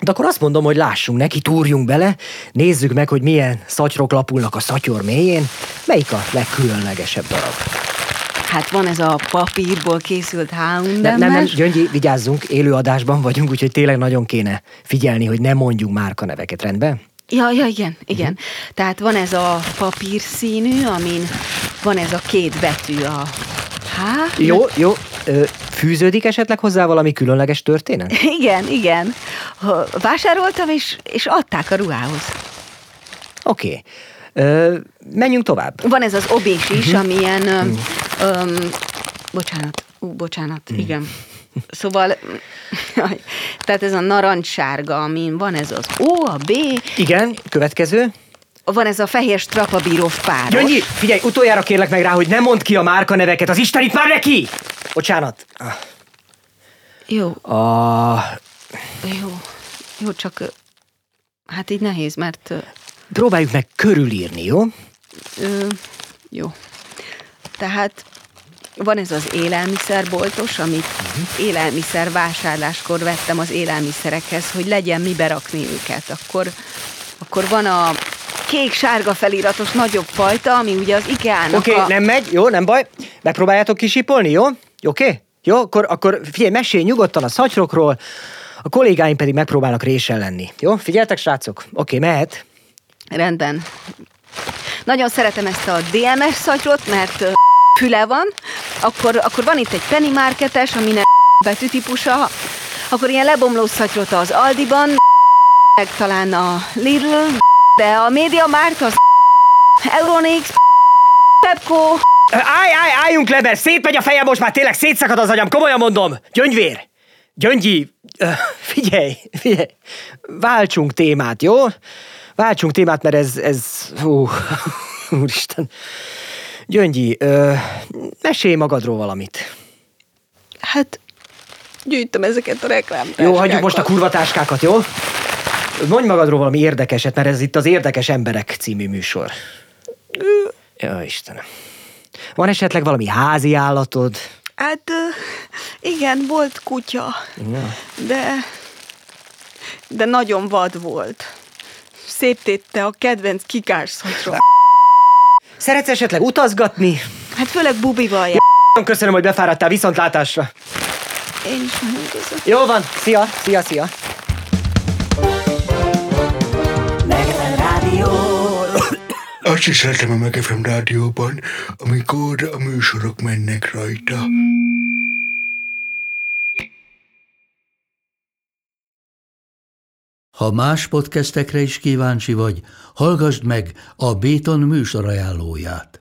De 0.02 0.12
akkor 0.12 0.26
azt 0.26 0.40
mondom, 0.40 0.64
hogy 0.64 0.76
lássunk 0.76 1.18
neki, 1.18 1.40
túrjunk 1.40 1.86
bele, 1.86 2.16
nézzük 2.52 2.94
meg, 2.94 3.10
hogy 3.10 3.22
milyen 3.22 3.60
szatyrok 3.68 4.12
lapulnak 4.12 4.56
a 4.56 4.60
szatyor 4.60 5.02
mélyén, 5.02 5.48
melyik 5.86 6.12
a 6.12 6.24
legkülönlegesebb 6.32 7.28
darab. 7.28 7.54
Hát 8.52 8.70
van 8.70 8.88
ez 8.88 9.00
a 9.00 9.20
papírból 9.32 9.98
készült 9.98 10.50
H&M. 10.50 11.02
Nem, 11.02 11.18
nem, 11.18 11.32
nem, 11.32 11.46
Gyöngyi, 11.46 11.88
vigyázzunk, 11.92 12.44
élőadásban 12.44 13.22
vagyunk, 13.22 13.50
úgyhogy 13.50 13.72
tényleg 13.72 13.98
nagyon 13.98 14.26
kéne 14.26 14.62
figyelni, 14.84 15.26
hogy 15.26 15.42
ne 15.42 15.54
mondjunk 15.54 15.94
márkaneveket, 15.94 16.62
rendben? 16.62 17.02
Ja, 17.30 17.52
ja, 17.52 17.66
igen, 17.66 17.98
igen. 18.06 18.38
Tehát 18.74 19.00
van 19.00 19.16
ez 19.16 19.34
a 19.34 19.60
papír 19.78 20.22
színű, 20.22 20.86
amin 20.86 21.28
van 21.84 21.98
ez 21.98 22.14
a 22.14 22.22
két 22.28 22.60
betű, 22.60 23.04
a 23.04 23.28
H. 23.96 24.40
Jó, 24.40 24.66
jó, 24.76 24.94
ö, 25.26 25.44
Fűződik 25.72 26.26
esetleg 26.26 26.60
hozzá 26.60 26.86
valami 26.86 27.12
különleges 27.14 27.64
történet? 27.64 28.12
Igen, 28.40 28.68
igen. 28.68 29.14
Vásároltam, 30.02 30.70
és, 30.70 30.98
és 31.04 31.26
adták 31.26 31.72
a 31.72 31.76
ruhához. 31.76 32.22
Oké. 33.44 33.68
Okay. 33.68 34.80
Menjünk 35.14 35.44
tovább. 35.44 35.90
Van 35.90 36.02
ez 36.02 36.14
az 36.14 36.26
obés 36.30 36.70
is, 36.70 36.86
Mhm. 36.86 36.96
amilyen... 36.96 37.48
Öm, 37.48 37.80
öm, 38.22 38.58
bocsánat, 39.32 39.84
ú, 40.00 40.08
bocsánat, 40.08 40.62
Mhm. 40.70 40.80
igen. 40.80 41.10
Szóval, 41.70 42.18
tehát 43.60 43.84
ez 43.84 43.94
a 43.94 44.00
narancssárga, 44.00 45.04
amin 45.04 45.38
van 45.38 45.54
ez 45.54 45.72
az 45.72 45.86
O, 45.98 46.26
a 46.26 46.38
B, 46.46 46.52
Igen, 46.98 47.36
következő. 47.50 48.12
van 48.64 48.86
ez 48.86 49.00
a 49.00 49.08
fehér 49.08 49.40
strapabírós 49.40 50.16
páros. 50.20 50.50
Gyöngyi, 50.50 50.80
figyelj, 50.80 51.20
utoljára 51.24 51.62
kérlek 51.62 51.90
meg 51.90 52.02
rá, 52.02 52.10
hogy 52.12 52.28
ne 52.28 52.40
mondd 52.40 52.62
ki 52.64 52.76
a 52.76 52.82
márka 52.82 53.16
neveket, 53.16 53.50
az 53.50 53.58
Isten 53.58 53.82
itt 53.82 53.94
már 53.94 54.08
neki! 54.08 54.48
Bocsánat. 54.94 55.46
Jó, 57.08 57.30
A... 57.42 58.40
jó, 59.22 59.40
jó, 59.98 60.14
csak 60.14 60.42
hát 61.46 61.70
így 61.70 61.82
nehéz, 61.82 62.16
mert 62.16 62.54
Próbáljuk 63.14 63.52
meg 63.52 63.68
körülírni, 63.76 64.44
jó? 64.44 64.64
Ö, 65.38 65.68
jó. 66.30 66.54
Tehát 67.58 68.06
van 68.76 68.98
ez 68.98 69.12
az 69.12 69.34
élelmiszerboltos, 69.34 70.60
amit 70.60 70.86
élelmiszer 71.40 72.12
vásárláskor 72.12 73.00
vettem 73.00 73.40
az 73.40 73.52
élelmiszerekhez, 73.52 74.52
hogy 74.52 74.66
legyen 74.66 75.02
mi 75.02 75.14
berakni 75.14 75.60
őket. 75.60 76.04
Akkor, 76.10 76.48
akkor 77.18 77.48
van 77.48 77.66
a 77.66 77.92
kék-sárga 78.48 79.14
feliratos 79.14 79.72
nagyobb 79.72 80.08
fajta, 80.08 80.58
ami 80.58 80.76
ugye 80.76 80.96
az 80.96 81.08
IKEA-nak 81.08 81.60
Oké, 81.60 81.72
okay, 81.72 81.84
a... 81.84 81.88
nem 81.88 82.04
megy, 82.04 82.32
jó, 82.32 82.50
nem 82.50 82.66
baj. 82.66 82.88
Megpróbáljátok 83.22 83.78
kisipolni, 83.78 84.30
jó? 84.30 84.46
Oké? 84.84 85.04
Okay? 85.04 85.22
Jó, 85.44 85.58
akkor, 85.58 85.86
akkor 85.90 86.22
figyelj, 86.32 86.52
mesélj 86.52 86.84
nyugodtan 86.84 87.24
a 87.24 87.30
szatyrokról, 87.30 88.00
a 88.64 88.70
kollégáim 88.70 89.16
pedig 89.16 89.34
megpróbálnak 89.34 89.84
résen 89.84 90.18
lenni. 90.18 90.50
Jó? 90.60 90.76
Figyeltek, 90.76 91.18
srácok? 91.18 91.58
Oké, 91.58 91.96
okay, 91.96 92.10
mehet. 92.10 92.46
Rendben. 93.10 93.62
Nagyon 94.84 95.10
szeretem 95.10 95.46
ezt 95.46 95.68
a 95.68 95.78
DMS 95.92 96.36
szatyrot, 96.36 96.88
mert 96.88 97.22
ö, 97.22 97.32
füle 97.80 98.06
van, 98.06 98.28
akkor, 98.82 99.20
akkor 99.24 99.44
van 99.44 99.58
itt 99.58 99.72
egy 99.74 99.88
penny 99.90 100.12
marketes, 100.12 100.76
aminek 100.76 101.04
betűtípusa, 101.46 102.30
akkor 102.90 103.10
ilyen 103.10 103.26
lebomló 103.26 103.66
szatyrot 103.66 104.12
az 104.12 104.32
Aldiban, 104.32 104.90
meg 105.76 105.96
talán 105.98 106.34
a 106.34 106.58
Lidl, 106.74 107.38
de 107.76 107.86
a 107.86 108.10
Media 108.10 108.48
Mart 108.48 108.82
az 108.82 108.94
Euronix, 110.00 110.54
Pepco, 111.48 111.98
Állj, 112.32 112.72
állj, 112.74 112.92
álljunk 113.04 113.30
le, 113.30 113.42
mert 113.42 113.60
szétmegy 113.60 113.96
a 113.96 114.02
fejem, 114.02 114.26
most 114.26 114.40
már 114.40 114.52
tényleg 114.52 114.74
szétszakad 114.74 115.20
az 115.20 115.30
agyam, 115.30 115.50
komolyan 115.50 115.78
mondom. 115.78 116.18
Gyöngyvér, 116.32 116.90
Gyöngyi, 117.34 117.94
figyelj, 118.60 119.18
figyelj, 119.32 119.68
váltsunk 120.28 120.94
témát, 120.94 121.42
jó? 121.42 121.56
Váltsunk 122.36 122.72
témát, 122.72 123.04
mert 123.04 123.16
ez, 123.16 123.38
ez, 123.38 123.66
hú, 124.02 124.30
úristen. 125.22 125.70
Gyöngyi, 126.66 127.16
ö, 127.20 127.54
mesélj 128.22 128.56
magadról 128.56 128.98
valamit. 128.98 129.56
Hát, 130.60 131.00
gyűjtöm 131.84 132.24
ezeket 132.24 132.64
a 132.64 132.68
reklám. 132.68 133.14
Jó, 133.18 133.36
hagyjuk 133.36 133.62
most 133.62 133.78
a 133.78 133.84
kurvatáskákat, 133.84 134.62
jó? 134.62 134.78
Mondj 135.88 136.08
magadról 136.08 136.40
valami 136.40 136.60
érdekeset, 136.60 137.16
mert 137.16 137.28
ez 137.28 137.42
itt 137.42 137.56
az 137.56 137.66
Érdekes 137.66 138.10
Emberek 138.10 138.56
című 138.60 138.88
műsor. 138.88 139.32
Ja, 140.78 141.02
Istenem. 141.04 141.44
Van 142.36 142.50
esetleg 142.50 142.84
valami 142.84 143.08
házi 143.08 143.56
állatod? 143.56 144.16
Hát, 144.56 144.92
igen, 145.80 146.26
volt 146.28 146.62
kutya, 146.64 147.16
Ja. 147.52 147.74
de, 148.08 148.34
de 149.88 150.06
nagyon 150.06 150.48
vad 150.48 150.82
volt. 150.82 151.24
Szép 152.08 152.44
tétte 152.44 152.86
a 152.86 152.94
kedvenc 152.98 153.44
kikás 153.46 153.90
szatrom. 153.90 154.38
Szeretsz 155.58 155.90
esetleg 155.90 156.22
utazgatni? 156.22 157.02
Hát 157.36 157.48
főleg 157.48 157.76
bubival 157.76 158.28
jár. 158.28 158.40
Köszönöm, 158.84 159.14
hogy 159.14 159.24
befáradtál 159.24 159.70
viszontlátásra. 159.70 160.52
Én 161.46 161.64
is 161.64 161.72
köszönöm. 162.12 162.44
Jó 162.44 162.66
van, 162.66 162.82
szia, 163.02 163.26
szia, 163.44 163.62
szia. 163.62 163.86
Azt 169.62 169.70
is 169.70 169.78
szeretem 169.78 170.12
a 170.12 170.16
Megefem 170.16 170.64
rádióban, 170.64 171.40
amikor 171.78 172.50
a 172.54 172.58
műsorok 172.58 173.22
mennek 173.22 173.74
rajta. 173.74 174.26
Ha 180.38 180.52
más 180.52 180.88
podcastekre 180.88 181.62
is 181.62 181.80
kíváncsi 181.80 182.34
vagy, 182.34 182.62
hallgassd 182.94 183.44
meg 183.44 183.74
a 183.96 184.14
Béton 184.14 184.60
műsor 184.60 185.06
ajánlóját. 185.06 186.01